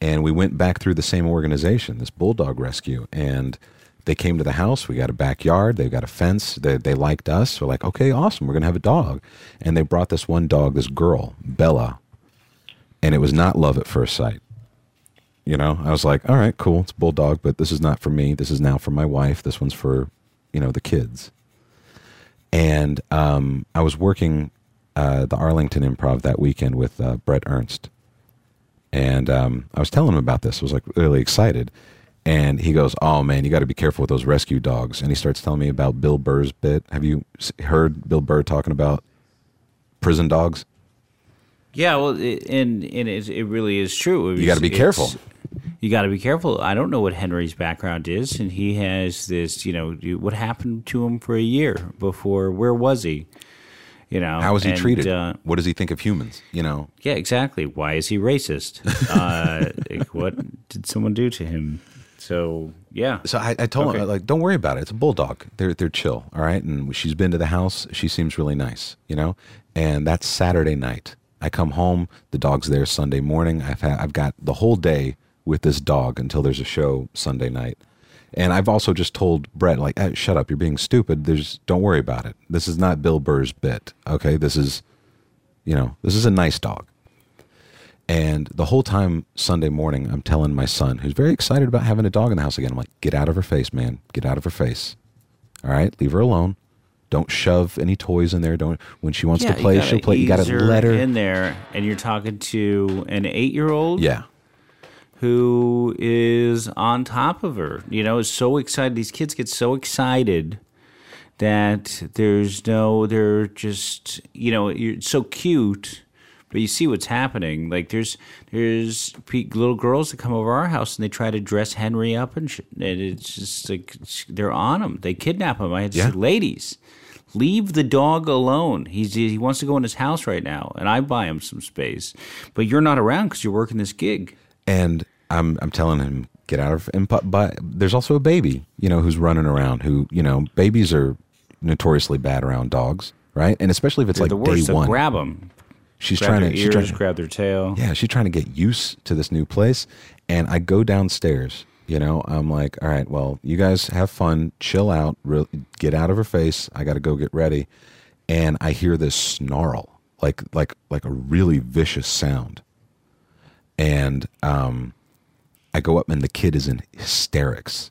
And 0.00 0.22
we 0.22 0.30
went 0.30 0.56
back 0.56 0.78
through 0.78 0.94
the 0.94 1.02
same 1.02 1.26
organization, 1.26 1.98
this 1.98 2.10
bulldog 2.10 2.58
rescue. 2.58 3.06
And 3.12 3.58
they 4.06 4.14
came 4.14 4.38
to 4.38 4.44
the 4.44 4.52
house. 4.52 4.88
We 4.88 4.96
got 4.96 5.10
a 5.10 5.14
backyard. 5.14 5.76
They've 5.76 5.90
got 5.90 6.04
a 6.04 6.08
fence. 6.08 6.54
They, 6.54 6.76
they 6.76 6.94
liked 6.94 7.28
us. 7.28 7.60
We're 7.60 7.66
like, 7.68 7.84
okay, 7.84 8.10
awesome. 8.10 8.46
We're 8.46 8.54
going 8.54 8.62
to 8.62 8.68
have 8.68 8.76
a 8.76 8.80
dog. 8.80 9.20
And 9.60 9.76
they 9.76 9.82
brought 9.82 10.08
this 10.08 10.26
one 10.26 10.48
dog, 10.48 10.74
this 10.74 10.86
girl, 10.86 11.34
Bella. 11.44 11.98
And 13.02 13.14
it 13.14 13.18
was 13.18 13.32
not 13.32 13.56
love 13.56 13.78
at 13.78 13.86
first 13.86 14.16
sight. 14.16 14.40
You 15.44 15.56
know, 15.56 15.80
I 15.82 15.90
was 15.90 16.04
like, 16.04 16.28
all 16.28 16.36
right, 16.36 16.56
cool. 16.56 16.80
It's 16.80 16.92
a 16.92 16.96
bulldog, 16.96 17.40
but 17.42 17.58
this 17.58 17.72
is 17.72 17.80
not 17.80 17.98
for 17.98 18.10
me. 18.10 18.34
This 18.34 18.50
is 18.50 18.60
now 18.60 18.78
for 18.78 18.90
my 18.90 19.04
wife. 19.04 19.42
This 19.42 19.60
one's 19.60 19.74
for, 19.74 20.10
you 20.52 20.60
know, 20.60 20.70
the 20.70 20.80
kids. 20.80 21.32
And 22.52 23.00
um, 23.10 23.64
I 23.74 23.80
was 23.80 23.96
working 23.96 24.50
uh, 24.96 25.26
the 25.26 25.36
Arlington 25.36 25.82
Improv 25.82 26.22
that 26.22 26.38
weekend 26.38 26.74
with 26.74 27.00
uh, 27.00 27.16
Bret 27.18 27.42
Ernst. 27.46 27.88
And 28.92 29.30
um, 29.30 29.68
I 29.74 29.80
was 29.80 29.90
telling 29.90 30.10
him 30.12 30.18
about 30.18 30.42
this. 30.42 30.60
I 30.60 30.62
was 30.64 30.72
like 30.72 30.82
really 30.96 31.20
excited. 31.20 31.70
And 32.26 32.60
he 32.60 32.72
goes, 32.72 32.94
Oh 33.00 33.22
man, 33.22 33.44
you 33.44 33.50
got 33.50 33.60
to 33.60 33.66
be 33.66 33.74
careful 33.74 34.02
with 34.02 34.10
those 34.10 34.24
rescue 34.24 34.60
dogs. 34.60 35.00
And 35.00 35.10
he 35.10 35.14
starts 35.14 35.40
telling 35.40 35.60
me 35.60 35.68
about 35.68 36.00
Bill 36.00 36.18
Burr's 36.18 36.52
bit. 36.52 36.84
Have 36.92 37.02
you 37.04 37.24
heard 37.60 38.08
Bill 38.08 38.20
Burr 38.20 38.42
talking 38.42 38.72
about 38.72 39.02
prison 40.00 40.28
dogs? 40.28 40.64
Yeah, 41.72 41.96
well, 41.96 42.20
it, 42.20 42.48
and 42.50 42.82
and 42.84 43.08
it, 43.08 43.28
it 43.28 43.44
really 43.44 43.78
is 43.78 43.96
true. 43.96 44.32
You 44.34 44.44
gotta 44.46 44.60
be 44.60 44.66
It's- 44.66 44.78
careful. 44.78 45.12
You 45.80 45.90
got 45.90 46.02
to 46.02 46.08
be 46.08 46.18
careful. 46.18 46.60
I 46.60 46.74
don't 46.74 46.90
know 46.90 47.00
what 47.00 47.14
Henry's 47.14 47.54
background 47.54 48.06
is, 48.08 48.38
and 48.38 48.52
he 48.52 48.74
has 48.74 49.26
this. 49.26 49.64
You 49.64 49.72
know, 49.72 49.92
what 50.18 50.32
happened 50.34 50.86
to 50.86 51.04
him 51.06 51.18
for 51.18 51.36
a 51.36 51.40
year 51.42 51.92
before? 51.98 52.50
Where 52.50 52.74
was 52.74 53.02
he? 53.02 53.26
You 54.10 54.20
know, 54.20 54.40
How 54.40 54.52
was 54.52 54.64
he 54.64 54.70
and, 54.70 54.78
treated? 54.78 55.06
Uh, 55.06 55.34
what 55.44 55.56
does 55.56 55.64
he 55.64 55.72
think 55.72 55.90
of 55.90 56.00
humans? 56.00 56.42
You 56.52 56.62
know, 56.64 56.88
yeah, 57.02 57.12
exactly. 57.14 57.64
Why 57.64 57.94
is 57.94 58.08
he 58.08 58.18
racist? 58.18 58.80
uh, 59.10 59.70
like, 59.88 60.12
what 60.14 60.34
did 60.68 60.84
someone 60.86 61.14
do 61.14 61.30
to 61.30 61.46
him? 61.46 61.80
So 62.18 62.74
yeah, 62.92 63.20
So 63.24 63.38
I, 63.38 63.54
I 63.58 63.66
told 63.66 63.88
Okay. 63.88 64.00
him 64.00 64.06
like, 64.08 64.26
don't 64.26 64.40
worry 64.40 64.54
about 64.54 64.76
it. 64.76 64.82
It's 64.82 64.90
a 64.90 64.94
bulldog. 64.94 65.46
They're 65.56 65.72
they're 65.72 65.88
chill, 65.88 66.26
all 66.34 66.42
right. 66.42 66.62
And 66.62 66.94
she's 66.94 67.14
been 67.14 67.30
to 67.30 67.38
the 67.38 67.46
house. 67.46 67.86
She 67.92 68.08
seems 68.08 68.36
really 68.36 68.54
nice, 68.54 68.96
you 69.06 69.16
know. 69.16 69.36
And 69.74 70.06
that's 70.06 70.26
Saturday 70.26 70.74
night. 70.74 71.16
I 71.40 71.48
come 71.48 71.70
home. 71.70 72.08
The 72.32 72.38
dog's 72.38 72.68
there 72.68 72.84
Sunday 72.84 73.20
morning. 73.20 73.62
I've 73.62 73.80
had, 73.80 73.98
I've 73.98 74.12
got 74.12 74.34
the 74.38 74.54
whole 74.54 74.76
day 74.76 75.16
with 75.44 75.62
this 75.62 75.80
dog 75.80 76.20
until 76.20 76.42
there's 76.42 76.60
a 76.60 76.64
show 76.64 77.08
Sunday 77.14 77.48
night. 77.48 77.78
And 78.32 78.52
I've 78.52 78.68
also 78.68 78.92
just 78.92 79.14
told 79.14 79.52
Bret 79.52 79.78
like, 79.78 79.98
"Hey, 79.98 80.14
shut 80.14 80.36
up. 80.36 80.50
You're 80.50 80.56
being 80.56 80.78
stupid. 80.78 81.24
There's 81.24 81.58
don't 81.66 81.82
worry 81.82 81.98
about 81.98 82.26
it. 82.26 82.36
This 82.48 82.68
is 82.68 82.78
not 82.78 83.02
Bill 83.02 83.18
Burr's 83.18 83.52
bit. 83.52 83.92
Okay, 84.06 84.36
this 84.36 84.56
is, 84.56 84.82
you 85.64 85.74
know, 85.74 85.96
this 86.02 86.14
is 86.14 86.26
a 86.26 86.30
nice 86.30 86.58
dog. 86.58 86.86
And 88.08 88.48
the 88.54 88.66
whole 88.66 88.82
time 88.82 89.24
Sunday 89.36 89.68
morning, 89.68 90.10
I'm 90.10 90.22
telling 90.22 90.52
my 90.54 90.64
son, 90.64 90.98
who's 90.98 91.12
very 91.12 91.32
excited 91.32 91.68
about 91.68 91.82
having 91.82 92.04
a 92.04 92.10
dog 92.10 92.32
in 92.32 92.36
the 92.38 92.42
house 92.42 92.58
again, 92.58 92.72
I'm 92.72 92.76
like, 92.76 92.90
get 93.00 93.14
out 93.14 93.28
of 93.28 93.36
her 93.36 93.42
face, 93.42 93.72
man. 93.72 94.00
Get 94.12 94.26
out 94.26 94.36
of 94.36 94.42
her 94.42 94.50
face. 94.50 94.96
All 95.62 95.70
right, 95.70 95.94
leave 96.00 96.12
her 96.12 96.20
alone. 96.20 96.56
Don't 97.10 97.30
shove 97.30 97.78
any 97.78 97.96
toys 97.96 98.32
in 98.32 98.42
there. 98.42 98.56
Don't 98.56 98.80
when 99.00 99.12
she 99.12 99.26
wants 99.26 99.42
yeah, 99.42 99.54
to 99.54 99.60
play, 99.60 99.80
she'll 99.80 100.00
play. 100.00 100.16
You 100.16 100.28
got 100.28 100.44
to 100.44 100.58
let 100.60 100.84
her. 100.84 100.92
in 100.92 101.12
there, 101.12 101.56
and 101.74 101.84
you're 101.84 101.96
talking 101.96 102.38
to 102.38 103.04
an 103.08 103.26
eight-year-old. 103.26 104.00
Yeah, 104.00 104.22
who 105.20 105.94
is 105.98 106.68
on 106.76 107.04
top 107.04 107.42
of 107.42 107.56
her. 107.56 107.82
You 107.88 108.02
know, 108.02 108.18
is 108.18 108.30
so 108.30 108.56
excited. 108.56 108.94
These 108.96 109.10
kids 109.10 109.34
get 109.34 109.48
so 109.48 109.74
excited 109.74 110.58
that 111.38 112.02
there's 112.14 112.66
no, 112.66 113.06
they're 113.06 113.46
just, 113.46 114.20
you 114.34 114.50
know, 114.50 114.68
you're 114.68 115.00
so 115.00 115.22
cute, 115.22 116.02
but 116.50 116.60
you 116.60 116.66
see 116.66 116.86
what's 116.86 117.06
happening. 117.06 117.70
Like 117.70 117.88
there's 117.90 118.18
there's 118.50 119.14
little 119.32 119.74
girls 119.74 120.10
that 120.10 120.18
come 120.18 120.32
over 120.32 120.52
our 120.52 120.68
house 120.68 120.96
and 120.96 121.04
they 121.04 121.08
try 121.08 121.30
to 121.30 121.40
dress 121.40 121.74
Henry 121.74 122.14
up 122.16 122.36
and, 122.36 122.50
sh- 122.50 122.60
and 122.74 123.00
it's 123.00 123.34
just 123.34 123.70
like 123.70 123.96
they're 124.28 124.52
on 124.52 124.82
him. 124.82 124.98
They 125.00 125.14
kidnap 125.14 125.60
him. 125.60 125.72
I 125.72 125.82
had 125.82 125.92
to 125.92 125.98
Yeah. 125.98 126.10
say, 126.10 126.16
ladies. 126.16 126.78
Leave 127.32 127.74
the 127.74 127.84
dog 127.84 128.26
alone. 128.26 128.86
He's 128.86 129.14
he 129.14 129.38
wants 129.38 129.60
to 129.60 129.66
go 129.66 129.76
in 129.76 129.84
his 129.84 129.94
house 129.94 130.26
right 130.26 130.42
now, 130.42 130.72
and 130.74 130.88
I 130.88 131.00
buy 131.00 131.26
him 131.26 131.40
some 131.40 131.60
space. 131.60 132.12
But 132.54 132.66
you're 132.66 132.80
not 132.80 132.98
around 132.98 133.28
because 133.28 133.44
you're 133.44 133.52
working 133.52 133.76
this 133.76 133.92
gig. 133.92 134.36
And 134.66 135.04
I'm 135.30 135.58
I'm 135.62 135.70
telling 135.70 135.98
him 136.00 136.28
get 136.46 136.58
out 136.60 136.72
of. 136.72 136.90
And 136.94 137.06
but, 137.08 137.30
but 137.30 137.56
there's 137.62 137.94
also 137.94 138.14
a 138.14 138.20
baby, 138.20 138.64
you 138.78 138.88
know, 138.88 139.00
who's 139.00 139.16
running 139.16 139.46
around. 139.46 139.82
Who 139.82 140.06
you 140.10 140.22
know, 140.22 140.44
babies 140.54 140.92
are 140.92 141.16
notoriously 141.62 142.18
bad 142.18 142.42
around 142.44 142.70
dogs, 142.70 143.12
right? 143.34 143.56
And 143.60 143.70
especially 143.70 144.04
if 144.04 144.10
it's 144.10 144.18
They're 144.18 144.24
like 144.24 144.30
the 144.30 144.36
worst. 144.36 144.60
day 144.62 144.66
So 144.66 144.74
one. 144.74 144.88
grab 144.88 145.12
them. 145.12 145.50
she's 145.98 146.18
grab 146.18 146.28
trying 146.30 146.40
to. 146.42 146.46
ears, 146.48 146.58
She's 146.60 146.70
trying 146.70 146.86
to 146.86 146.94
grab 146.94 147.16
their 147.16 147.26
tail. 147.28 147.74
yeah, 147.78 147.92
she's 147.92 148.08
trying 148.08 148.24
to 148.24 148.30
get 148.30 148.56
used 148.56 149.04
to 149.04 149.14
this 149.14 149.30
new 149.30 149.44
place. 149.44 149.86
And 150.28 150.48
I 150.48 150.58
go 150.60 150.84
downstairs, 150.84 151.66
you 151.86 151.98
know, 151.98 152.22
I'm 152.26 152.48
like, 152.48 152.78
all 152.80 152.88
right, 152.88 153.08
well, 153.10 153.38
you 153.42 153.56
guys 153.56 153.88
have 153.88 154.08
fun, 154.10 154.52
chill 154.60 154.90
out, 154.90 155.16
re- 155.24 155.46
get 155.78 155.92
out 155.92 156.08
of 156.08 156.16
her 156.16 156.24
face. 156.24 156.70
I 156.74 156.84
got 156.84 156.94
to 156.94 157.00
go 157.00 157.16
get 157.16 157.32
ready. 157.34 157.66
And 158.28 158.56
I 158.60 158.70
hear 158.72 158.96
this 158.96 159.14
snarl, 159.16 160.00
like 160.22 160.42
like 160.54 160.74
like 160.88 161.04
a 161.04 161.10
really 161.10 161.58
vicious 161.58 162.06
sound. 162.06 162.62
And 163.80 164.28
um 164.44 164.92
I 165.74 165.80
go 165.80 165.98
up 165.98 166.08
and 166.08 166.22
the 166.22 166.28
kid 166.28 166.54
is 166.54 166.68
in 166.68 166.82
hysterics. 166.92 167.90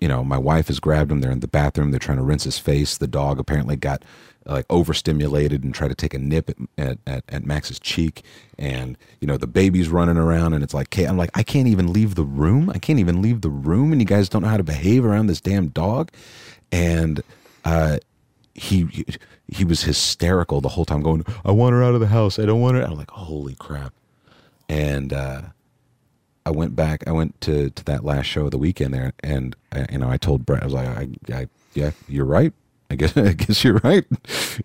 You 0.00 0.08
know, 0.08 0.24
my 0.24 0.38
wife 0.38 0.68
has 0.68 0.80
grabbed 0.80 1.10
him. 1.10 1.20
They're 1.20 1.30
in 1.30 1.40
the 1.40 1.48
bathroom. 1.48 1.90
They're 1.90 2.00
trying 2.00 2.18
to 2.18 2.24
rinse 2.24 2.44
his 2.44 2.58
face. 2.58 2.96
The 2.96 3.06
dog 3.06 3.38
apparently 3.38 3.76
got 3.76 4.02
like 4.46 4.66
overstimulated 4.70 5.64
and 5.64 5.74
tried 5.74 5.88
to 5.88 5.94
take 5.94 6.14
a 6.14 6.18
nip 6.18 6.50
at, 6.78 6.98
at, 7.06 7.24
at, 7.28 7.46
Max's 7.46 7.80
cheek. 7.80 8.22
And, 8.58 8.98
you 9.20 9.26
know, 9.26 9.38
the 9.38 9.46
baby's 9.46 9.88
running 9.88 10.18
around 10.18 10.52
and 10.52 10.62
it's 10.62 10.74
like, 10.74 10.98
I'm 10.98 11.16
like, 11.16 11.30
I 11.34 11.42
can't 11.42 11.68
even 11.68 11.92
leave 11.92 12.14
the 12.14 12.24
room. 12.24 12.68
I 12.70 12.78
can't 12.78 12.98
even 12.98 13.22
leave 13.22 13.40
the 13.40 13.50
room. 13.50 13.92
And 13.92 14.00
you 14.02 14.06
guys 14.06 14.28
don't 14.28 14.42
know 14.42 14.48
how 14.48 14.58
to 14.58 14.62
behave 14.62 15.04
around 15.04 15.26
this 15.26 15.40
damn 15.40 15.68
dog. 15.68 16.10
And, 16.70 17.22
uh, 17.64 17.98
he 18.54 19.04
he 19.48 19.64
was 19.64 19.82
hysterical 19.82 20.60
the 20.60 20.68
whole 20.68 20.84
time 20.84 21.02
going 21.02 21.24
i 21.44 21.50
want 21.50 21.72
her 21.72 21.82
out 21.82 21.94
of 21.94 22.00
the 22.00 22.06
house 22.06 22.38
i 22.38 22.46
don't 22.46 22.60
want 22.60 22.76
her 22.76 22.82
i'm 22.82 22.94
like 22.94 23.10
holy 23.10 23.56
crap 23.56 23.92
and 24.68 25.12
uh 25.12 25.42
I 26.46 26.50
went 26.50 26.76
back. 26.76 27.04
I 27.06 27.12
went 27.12 27.40
to, 27.42 27.70
to 27.70 27.84
that 27.86 28.04
last 28.04 28.26
show 28.26 28.44
of 28.44 28.50
the 28.50 28.58
weekend 28.58 28.92
there, 28.92 29.14
and 29.20 29.56
I, 29.72 29.86
you 29.90 29.96
know, 29.98 30.10
I 30.10 30.18
told 30.18 30.44
Bret, 30.44 30.62
I 30.62 30.66
was 30.66 30.74
like, 30.74 30.88
I, 30.88 31.08
I, 31.32 31.48
yeah, 31.72 31.92
you're 32.06 32.26
right. 32.26 32.52
I 32.90 32.94
guess, 32.96 33.16
I 33.16 33.32
guess 33.32 33.64
you're 33.64 33.80
right. 33.82 34.04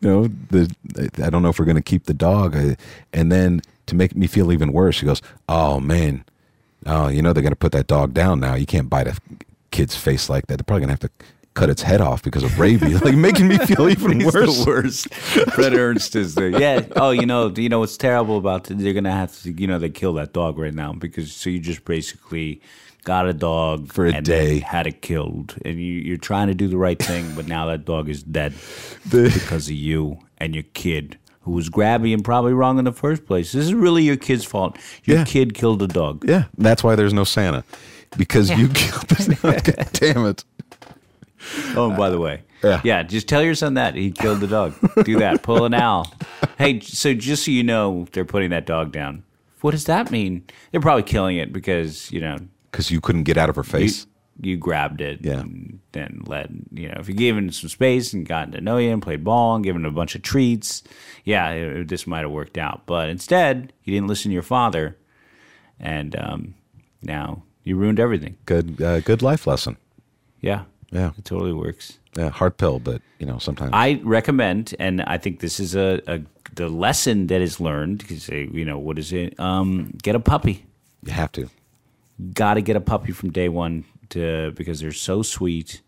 You 0.01 0.09
know, 0.09 0.27
the 0.27 0.75
I 1.23 1.29
don't 1.29 1.41
know 1.41 1.49
if 1.49 1.57
we're 1.57 1.65
gonna 1.65 1.81
keep 1.81 2.03
the 2.05 2.13
dog. 2.13 2.55
I, 2.55 2.75
and 3.13 3.31
then 3.31 3.61
to 3.85 3.95
make 3.95 4.15
me 4.15 4.27
feel 4.27 4.51
even 4.51 4.73
worse, 4.73 4.99
he 4.99 5.05
goes, 5.05 5.21
"Oh 5.47 5.79
man, 5.79 6.25
Oh, 6.85 7.07
you 7.09 7.21
know 7.21 7.33
they're 7.33 7.43
to 7.51 7.57
put 7.57 7.73
that 7.73 7.87
dog 7.87 8.13
down 8.13 8.39
now. 8.39 8.55
You 8.55 8.65
can't 8.65 8.89
bite 8.89 9.07
a 9.07 9.17
kid's 9.71 9.95
face 9.95 10.29
like 10.29 10.47
that. 10.47 10.57
They're 10.57 10.63
probably 10.63 10.81
to 10.95 11.03
have 11.03 11.11
to 11.11 11.25
cut 11.59 11.69
its 11.69 11.81
head 11.81 12.01
off 12.01 12.23
because 12.23 12.43
of 12.43 12.57
rabies. 12.59 13.01
like 13.07 13.15
making 13.15 13.47
me 13.47 13.57
feel 13.57 13.89
even 13.95 14.19
He's 14.21 14.33
worse. 14.33 14.63
the 14.63 14.69
worst. 14.69 15.07
Bret 15.55 15.73
Ernst 15.73 16.15
is 16.15 16.35
the 16.35 16.51
yeah. 16.59 16.85
Oh, 16.95 17.11
you 17.11 17.25
know, 17.25 17.49
you 17.55 17.69
know 17.69 17.79
what's 17.79 17.97
terrible 17.97 18.37
about 18.37 18.69
it? 18.71 18.77
They're 18.77 18.93
gonna 18.93 19.11
have 19.11 19.37
to, 19.43 19.51
you 19.51 19.67
know, 19.67 19.77
they 19.79 19.89
kill 19.89 20.13
that 20.13 20.33
dog 20.33 20.57
right 20.57 20.73
now 20.73 20.93
because 20.93 21.31
so 21.33 21.49
you 21.49 21.59
just 21.59 21.83
basically 21.85 22.61
got 23.03 23.27
a 23.27 23.33
dog 23.33 23.91
For 23.91 24.05
a 24.05 24.13
and 24.13 24.25
day. 24.25 24.59
had 24.59 24.85
it 24.87 25.01
killed, 25.01 25.55
and 25.65 25.75
you, 25.77 25.93
you're 26.07 26.17
trying 26.17 26.47
to 26.47 26.53
do 26.53 26.67
the 26.67 26.77
right 26.77 26.99
thing, 27.01 27.33
but 27.35 27.47
now 27.47 27.65
that 27.67 27.85
dog 27.85 28.09
is 28.09 28.23
dead 28.23 28.53
The- 29.09 29.31
because 29.33 29.67
of 29.67 29.75
you 29.75 30.19
and 30.37 30.53
your 30.53 30.65
kid. 30.73 31.17
Who 31.43 31.51
was 31.51 31.69
grabby 31.69 32.13
and 32.13 32.23
probably 32.23 32.53
wrong 32.53 32.77
in 32.77 32.85
the 32.85 32.91
first 32.91 33.25
place? 33.25 33.53
This 33.53 33.65
is 33.65 33.73
really 33.73 34.03
your 34.03 34.17
kid's 34.17 34.43
fault. 34.45 34.77
Your 35.05 35.19
Yeah. 35.19 35.23
kid 35.23 35.53
killed 35.55 35.81
a 35.81 35.87
dog. 35.87 36.25
Yeah, 36.27 36.43
that's 36.57 36.83
why 36.83 36.95
there's 36.95 37.13
no 37.13 37.23
Santa 37.23 37.63
because 38.17 38.49
you 38.51 38.67
killed 38.69 39.07
this. 39.07 39.27
God 39.41 39.89
damn 39.93 40.25
it! 40.27 40.43
Oh, 41.75 41.87
and 41.89 41.97
by 41.97 42.09
the 42.09 42.19
way, 42.19 42.41
Yeah. 42.63 42.81
yeah, 42.83 43.03
just 43.03 43.27
tell 43.27 43.43
your 43.43 43.55
son 43.55 43.75
that 43.75 43.95
he 43.95 44.11
killed 44.11 44.39
the 44.41 44.47
dog. 44.47 44.73
Do 45.05 45.19
that. 45.19 45.41
Pull 45.43 45.65
an 45.65 45.73
Al. 45.73 46.11
Hey, 46.57 46.81
so 46.81 47.13
just 47.13 47.45
so 47.45 47.51
you 47.51 47.63
know, 47.63 48.05
they're 48.11 48.25
putting 48.25 48.49
that 48.49 48.65
dog 48.65 48.91
down. 48.91 49.23
What 49.61 49.71
does 49.71 49.85
that 49.85 50.11
mean? 50.11 50.43
They're 50.71 50.81
probably 50.81 51.03
killing 51.03 51.37
it 51.37 51.53
because 51.53 52.11
you 52.11 52.19
know 52.19 52.35
Because 52.69 52.91
you 52.91 52.99
couldn't 52.99 53.23
get 53.23 53.37
out 53.37 53.49
of 53.49 53.55
her 53.55 53.61
you, 53.61 53.69
face. 53.71 54.05
you 54.41 54.57
grabbed 54.57 54.99
it. 54.99 55.19
Yeah. 55.21 55.39
And 55.39 55.79
then 55.93 56.21
let 56.25 56.49
you 56.73 56.89
know 56.89 56.97
if 56.99 57.07
you 57.07 57.13
gave 57.15 57.37
him 57.37 57.49
some 57.51 57.69
space 57.69 58.11
and 58.11 58.27
gotten 58.27 58.51
to 58.51 58.59
know 58.61 58.75
you 58.77 58.91
and 58.91 59.01
played 59.01 59.23
ball 59.23 59.55
and 59.55 59.63
given 59.63 59.85
him 59.85 59.91
a 59.91 59.95
bunch 59.95 60.15
of 60.15 60.21
treats, 60.21 60.83
yeah, 61.23 61.49
it, 61.51 61.87
this 61.87 62.05
might 62.05 62.21
have 62.21 62.31
worked 62.31 62.57
out. 62.57 62.81
But 62.85 63.07
instead, 63.07 63.71
you 63.85 63.93
didn't 63.93 64.07
listen 64.09 64.31
to 64.31 64.33
your 64.33 64.43
father, 64.43 64.97
and 65.79 66.13
um, 66.19 66.55
now 67.01 67.43
you 67.63 67.77
ruined 67.77 68.01
everything. 68.01 68.35
Good, 68.45 68.81
uh, 68.81 68.99
good 68.99 69.21
life 69.21 69.47
lesson. 69.47 69.77
Yeah. 70.41 70.63
Yeah. 70.91 71.11
It 71.17 71.25
totally 71.25 71.53
works. 71.53 71.99
Yeah, 72.17 72.29
hard 72.29 72.57
pill, 72.57 72.79
but 72.79 73.01
you 73.19 73.25
know 73.25 73.37
sometimes. 73.37 73.71
I 73.73 74.01
recommend, 74.03 74.73
and 74.79 75.01
I 75.03 75.17
think 75.17 75.39
this 75.39 75.59
is 75.59 75.75
a, 75.75 76.01
a 76.07 76.21
the 76.53 76.67
lesson 76.67 77.27
that 77.27 77.41
is 77.41 77.59
learned. 77.59 77.99
Because 77.99 78.27
you 78.29 78.65
know 78.65 78.79
what 78.79 78.97
is 78.97 79.13
it? 79.13 79.39
Um, 79.39 79.93
get 80.01 80.15
a 80.15 80.19
puppy. 80.19 80.65
you 81.03 81.11
have 81.11 81.31
to. 81.33 81.49
Got 82.33 82.55
to 82.55 82.61
get 82.61 82.75
a 82.75 82.81
puppy 82.81 83.11
from 83.11 83.31
day 83.31 83.47
one 83.47 83.85
to 84.09 84.51
because 84.55 84.79
they're 84.79 84.91
so 84.91 85.21
sweet, 85.21 85.81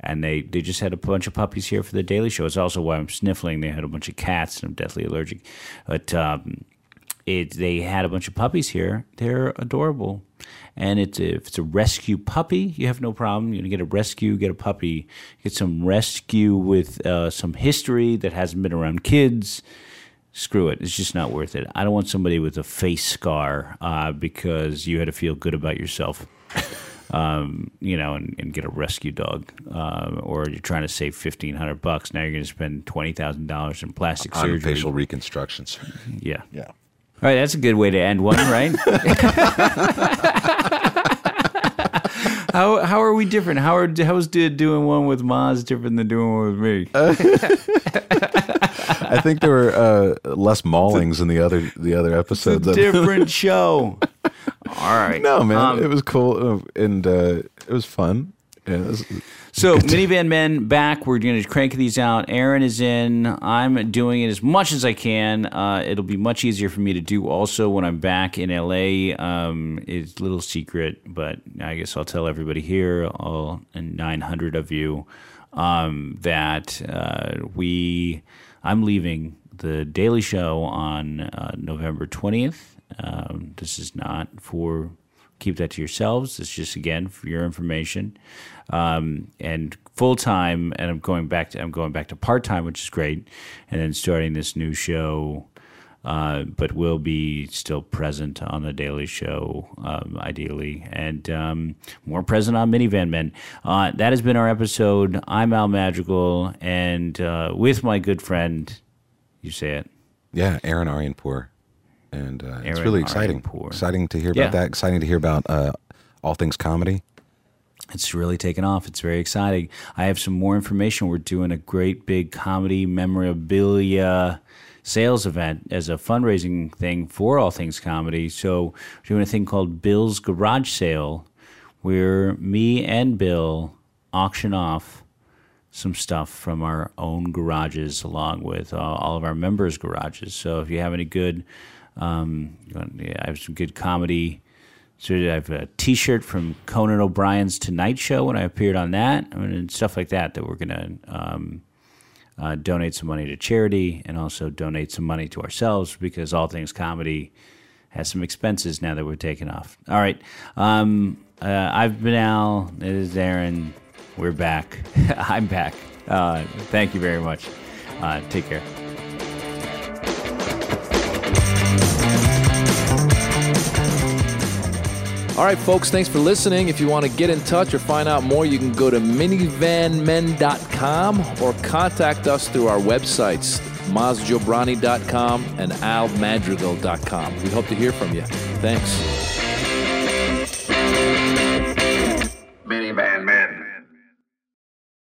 and 0.00 0.22
they 0.22 0.42
they 0.42 0.60
just 0.60 0.80
had 0.80 0.92
a 0.92 0.96
bunch 0.96 1.26
of 1.28 1.34
puppies 1.34 1.66
here 1.66 1.82
for 1.82 1.92
the 1.92 2.02
Daily 2.02 2.28
Show. 2.28 2.44
It's 2.44 2.56
also 2.56 2.82
why 2.82 2.96
I'm 2.96 3.08
sniffling. 3.08 3.60
They 3.60 3.68
had 3.68 3.84
a 3.84 3.88
bunch 3.88 4.08
of 4.08 4.16
cats, 4.16 4.60
and 4.60 4.70
I'm 4.70 4.74
deathly 4.74 5.04
allergic. 5.04 5.46
But 5.86 6.12
um, 6.12 6.64
it 7.24 7.52
they 7.52 7.80
had 7.82 8.04
a 8.04 8.08
bunch 8.08 8.26
of 8.26 8.34
puppies 8.34 8.70
here. 8.70 9.06
They're 9.16 9.52
adorable. 9.56 10.24
And 10.76 10.98
it's 11.00 11.18
if 11.18 11.48
it's 11.48 11.58
a 11.58 11.62
rescue 11.62 12.18
puppy, 12.18 12.74
you 12.76 12.86
have 12.86 13.00
no 13.00 13.12
problem. 13.12 13.52
You're 13.52 13.62
going 13.62 13.70
to 13.70 13.76
get 13.76 13.80
a 13.80 13.84
rescue, 13.84 14.36
get 14.36 14.50
a 14.50 14.54
puppy, 14.54 15.08
get 15.42 15.52
some 15.52 15.84
rescue 15.84 16.54
with 16.56 17.04
uh, 17.06 17.30
some 17.30 17.54
history 17.54 18.16
that 18.16 18.32
hasn't 18.32 18.62
been 18.62 18.72
around 18.72 19.02
kids. 19.04 19.62
Screw 20.32 20.68
it. 20.68 20.80
It's 20.80 20.96
just 20.96 21.14
not 21.14 21.32
worth 21.32 21.56
it. 21.56 21.66
I 21.74 21.82
don't 21.82 21.92
want 21.92 22.08
somebody 22.08 22.38
with 22.38 22.56
a 22.58 22.62
face 22.62 23.04
scar 23.04 23.76
uh, 23.80 24.12
because 24.12 24.86
you 24.86 24.98
had 25.00 25.06
to 25.06 25.12
feel 25.12 25.34
good 25.34 25.54
about 25.54 25.78
yourself. 25.78 26.26
Um, 27.10 27.70
you 27.80 27.96
know, 27.96 28.16
and, 28.16 28.34
and 28.38 28.52
get 28.52 28.66
a 28.66 28.68
rescue 28.68 29.12
dog, 29.12 29.50
uh, 29.74 30.20
or 30.22 30.46
you're 30.46 30.60
trying 30.60 30.82
to 30.82 30.88
save 30.88 31.16
fifteen 31.16 31.54
hundred 31.56 31.80
bucks. 31.80 32.12
Now 32.12 32.20
you're 32.20 32.32
going 32.32 32.42
to 32.44 32.48
spend 32.50 32.84
twenty 32.84 33.14
thousand 33.14 33.46
dollars 33.46 33.82
in 33.82 33.94
plastic 33.94 34.36
On 34.36 34.42
surgery. 34.42 34.74
facial 34.74 34.92
reconstructions. 34.92 35.78
Yeah. 36.20 36.42
Yeah. 36.52 36.72
All 37.20 37.28
right, 37.28 37.34
that's 37.34 37.54
a 37.54 37.58
good 37.58 37.74
way 37.74 37.90
to 37.90 37.98
end 37.98 38.20
one, 38.22 38.36
right? 38.36 38.70
how 42.52 42.84
how 42.84 43.02
are 43.02 43.12
we 43.14 43.24
different? 43.24 43.58
How 43.60 43.76
are 43.76 43.88
how's 44.04 44.26
do- 44.28 44.48
doing 44.50 44.86
one 44.86 45.06
with 45.06 45.22
Maz 45.22 45.64
different 45.64 45.96
than 45.96 46.06
doing 46.08 46.32
one 46.36 46.50
with 46.50 46.60
me? 46.60 46.88
I 49.10 49.20
think 49.22 49.40
there 49.40 49.50
were 49.50 49.74
uh, 49.74 50.14
less 50.36 50.62
maulings 50.62 51.20
in 51.20 51.28
the 51.28 51.38
other 51.40 51.70
the 51.76 51.94
other 51.94 52.16
episodes. 52.18 52.66
it's 52.68 52.76
a 52.76 52.80
different 52.80 53.30
show. 53.30 53.98
All 54.76 54.96
right. 54.96 55.20
no, 55.22 55.42
man, 55.42 55.56
Um, 55.58 55.82
it 55.82 55.88
was 55.88 56.02
cool 56.02 56.56
uh, 56.56 56.60
and 56.76 57.06
uh, 57.06 57.42
it 57.66 57.68
was 57.70 57.84
fun. 57.84 58.32
Yeah, 58.66 58.74
it 58.76 58.86
was- 58.86 59.04
So, 59.58 59.76
Minivan 59.76 60.28
Men 60.28 60.68
back. 60.68 61.04
We're 61.04 61.18
going 61.18 61.42
to 61.42 61.48
crank 61.48 61.74
these 61.74 61.98
out. 61.98 62.26
Aaron 62.28 62.62
is 62.62 62.80
in. 62.80 63.26
I'm 63.26 63.90
doing 63.90 64.22
it 64.22 64.28
as 64.28 64.40
much 64.40 64.70
as 64.70 64.84
I 64.84 64.92
can. 64.92 65.46
Uh, 65.46 65.82
it'll 65.84 66.04
be 66.04 66.16
much 66.16 66.44
easier 66.44 66.68
for 66.68 66.78
me 66.78 66.92
to 66.92 67.00
do 67.00 67.26
also 67.26 67.68
when 67.68 67.84
I'm 67.84 67.98
back 67.98 68.38
in 68.38 68.50
LA. 68.50 69.16
Um, 69.18 69.80
it's 69.88 70.20
a 70.20 70.22
little 70.22 70.40
secret, 70.40 71.00
but 71.04 71.40
I 71.60 71.74
guess 71.74 71.96
I'll 71.96 72.04
tell 72.04 72.28
everybody 72.28 72.60
here, 72.60 73.08
all 73.16 73.60
900 73.74 74.54
of 74.54 74.70
you, 74.70 75.08
um, 75.52 76.16
that 76.20 76.80
uh, 76.88 77.44
we. 77.52 78.22
I'm 78.62 78.84
leaving 78.84 79.38
the 79.52 79.84
Daily 79.84 80.20
Show 80.20 80.62
on 80.62 81.22
uh, 81.22 81.56
November 81.56 82.06
20th. 82.06 82.76
Um, 83.02 83.54
this 83.56 83.80
is 83.80 83.96
not 83.96 84.28
for 84.40 84.92
keep 85.38 85.56
that 85.56 85.70
to 85.72 85.80
yourselves. 85.80 86.38
It's 86.40 86.52
just 86.52 86.76
again 86.76 87.08
for 87.08 87.28
your 87.28 87.44
information. 87.44 88.16
Um, 88.70 89.28
and 89.40 89.76
full 89.94 90.14
time, 90.16 90.72
and 90.76 90.90
I'm 90.90 90.98
going 90.98 91.28
back 91.28 91.50
to 91.50 91.60
I'm 91.62 91.70
going 91.70 91.92
back 91.92 92.08
to 92.08 92.16
part 92.16 92.44
time, 92.44 92.64
which 92.64 92.82
is 92.82 92.90
great. 92.90 93.26
And 93.70 93.80
then 93.80 93.92
starting 93.92 94.32
this 94.34 94.54
new 94.56 94.72
show, 94.74 95.46
uh, 96.04 96.44
but 96.44 96.72
will 96.72 96.98
be 96.98 97.46
still 97.48 97.82
present 97.82 98.42
on 98.42 98.62
the 98.62 98.72
Daily 98.72 99.06
Show, 99.06 99.68
um, 99.84 100.16
ideally, 100.20 100.86
and 100.92 101.28
um, 101.30 101.74
more 102.06 102.22
present 102.22 102.56
on 102.56 102.70
Minivan 102.70 103.08
Men. 103.10 103.32
Uh, 103.64 103.90
that 103.92 104.12
has 104.12 104.22
been 104.22 104.36
our 104.36 104.48
episode. 104.48 105.18
I'm 105.26 105.52
Al 105.52 105.68
Madrigal, 105.68 106.54
and 106.60 107.20
uh, 107.20 107.52
with 107.54 107.82
my 107.82 107.98
good 107.98 108.20
friend, 108.22 108.78
you 109.42 109.50
say 109.50 109.70
it. 109.78 109.90
yeah, 110.32 110.58
Aaron 110.62 110.88
Aryanpur, 110.88 111.48
and 112.12 112.42
uh, 112.44 112.60
it's 112.64 112.80
really 112.80 113.00
exciting. 113.00 113.40
Aryanpur. 113.42 113.66
Exciting 113.68 114.08
to 114.08 114.20
hear 114.20 114.32
Yeah. 114.34 114.42
about 114.44 114.52
that. 114.52 114.66
Exciting 114.68 115.00
to 115.00 115.06
hear 115.06 115.16
about 115.16 115.44
uh, 115.48 115.72
all 116.22 116.34
things 116.34 116.56
comedy. 116.56 117.02
It's 117.92 118.12
really 118.14 118.36
taken 118.36 118.64
off. 118.64 118.86
It's 118.86 119.00
very 119.00 119.18
exciting. 119.18 119.70
I 119.96 120.04
have 120.04 120.18
some 120.18 120.34
more 120.34 120.56
information. 120.56 121.08
We're 121.08 121.18
doing 121.18 121.50
a 121.50 121.56
great 121.56 122.04
big 122.04 122.32
comedy 122.32 122.84
memorabilia 122.84 124.40
sales 124.82 125.26
event 125.26 125.68
as 125.70 125.88
a 125.88 125.94
fundraising 125.94 126.74
thing 126.74 127.06
for 127.06 127.38
all 127.38 127.50
things 127.50 127.80
comedy. 127.80 128.28
So 128.28 128.64
we're 128.64 129.08
doing 129.08 129.22
a 129.22 129.26
thing 129.26 129.44
called 129.44 129.80
Bill's 129.80 130.18
Garage 130.18 130.70
Sale, 130.70 131.26
where 131.82 132.34
me 132.34 132.84
and 132.84 133.16
Bill 133.16 133.74
auction 134.12 134.54
off 134.54 135.02
some 135.70 135.94
stuff 135.94 136.28
from 136.28 136.62
our 136.62 136.90
own 136.98 137.30
garages 137.30 138.02
along 138.02 138.42
with 138.42 138.72
uh, 138.72 138.78
all 138.78 139.16
of 139.16 139.24
our 139.24 139.34
members' 139.34 139.78
garages. 139.78 140.34
So 140.34 140.60
if 140.60 140.70
you 140.70 140.80
have 140.80 140.94
any 140.94 141.04
good, 141.04 141.44
um, 141.96 142.56
I 142.74 143.26
have 143.26 143.38
some 143.38 143.54
good 143.54 143.74
comedy. 143.74 144.40
So 144.98 145.14
I 145.14 145.34
have 145.34 145.48
a 145.50 145.66
T-shirt 145.76 146.24
from 146.24 146.56
Conan 146.66 147.00
O'Brien's 147.00 147.58
Tonight 147.60 148.00
Show 148.00 148.24
when 148.24 148.36
I 148.36 148.42
appeared 148.42 148.74
on 148.74 148.90
that, 148.90 149.26
I 149.30 149.36
mean, 149.36 149.52
and 149.52 149.70
stuff 149.70 149.96
like 149.96 150.08
that. 150.08 150.34
That 150.34 150.46
we're 150.46 150.56
gonna 150.56 150.90
um, 151.06 151.62
uh, 152.36 152.56
donate 152.56 152.96
some 152.96 153.08
money 153.08 153.24
to 153.26 153.36
charity 153.36 154.02
and 154.06 154.18
also 154.18 154.50
donate 154.50 154.90
some 154.90 155.04
money 155.04 155.28
to 155.28 155.40
ourselves 155.40 155.96
because 155.96 156.34
all 156.34 156.48
things 156.48 156.72
comedy 156.72 157.32
has 157.90 158.08
some 158.08 158.24
expenses 158.24 158.82
now 158.82 158.94
that 158.94 159.04
we're 159.04 159.14
taking 159.14 159.48
off. 159.48 159.78
All 159.88 159.98
right, 159.98 160.20
um, 160.56 161.24
uh, 161.40 161.70
I've 161.72 162.02
been 162.02 162.14
Al. 162.14 162.72
It 162.78 162.82
is 162.82 163.16
Aaron. 163.16 163.72
We're 164.16 164.32
back. 164.32 164.80
I'm 165.16 165.46
back. 165.46 165.74
Uh, 166.08 166.42
thank 166.72 166.92
you 166.92 167.00
very 167.00 167.20
much. 167.20 167.48
Uh, 168.00 168.20
take 168.30 168.48
care. 168.48 168.62
All 175.38 175.44
right, 175.44 175.56
folks, 175.56 175.88
thanks 175.88 176.08
for 176.08 176.18
listening. 176.18 176.66
If 176.66 176.80
you 176.80 176.88
want 176.88 177.06
to 177.06 177.12
get 177.12 177.30
in 177.30 177.38
touch 177.42 177.72
or 177.72 177.78
find 177.78 178.08
out 178.08 178.24
more, 178.24 178.44
you 178.44 178.58
can 178.58 178.72
go 178.72 178.90
to 178.90 178.98
minivanmen.com 178.98 181.20
or 181.40 181.52
contact 181.62 182.26
us 182.26 182.48
through 182.48 182.66
our 182.66 182.80
websites, 182.80 183.60
mazjobrani.com 183.86 185.44
and 185.58 185.70
almadrigal.com. 185.70 187.42
We 187.44 187.50
hope 187.50 187.68
to 187.68 187.76
hear 187.76 187.92
from 187.92 188.14
you. 188.14 188.22
Thanks. 188.22 189.37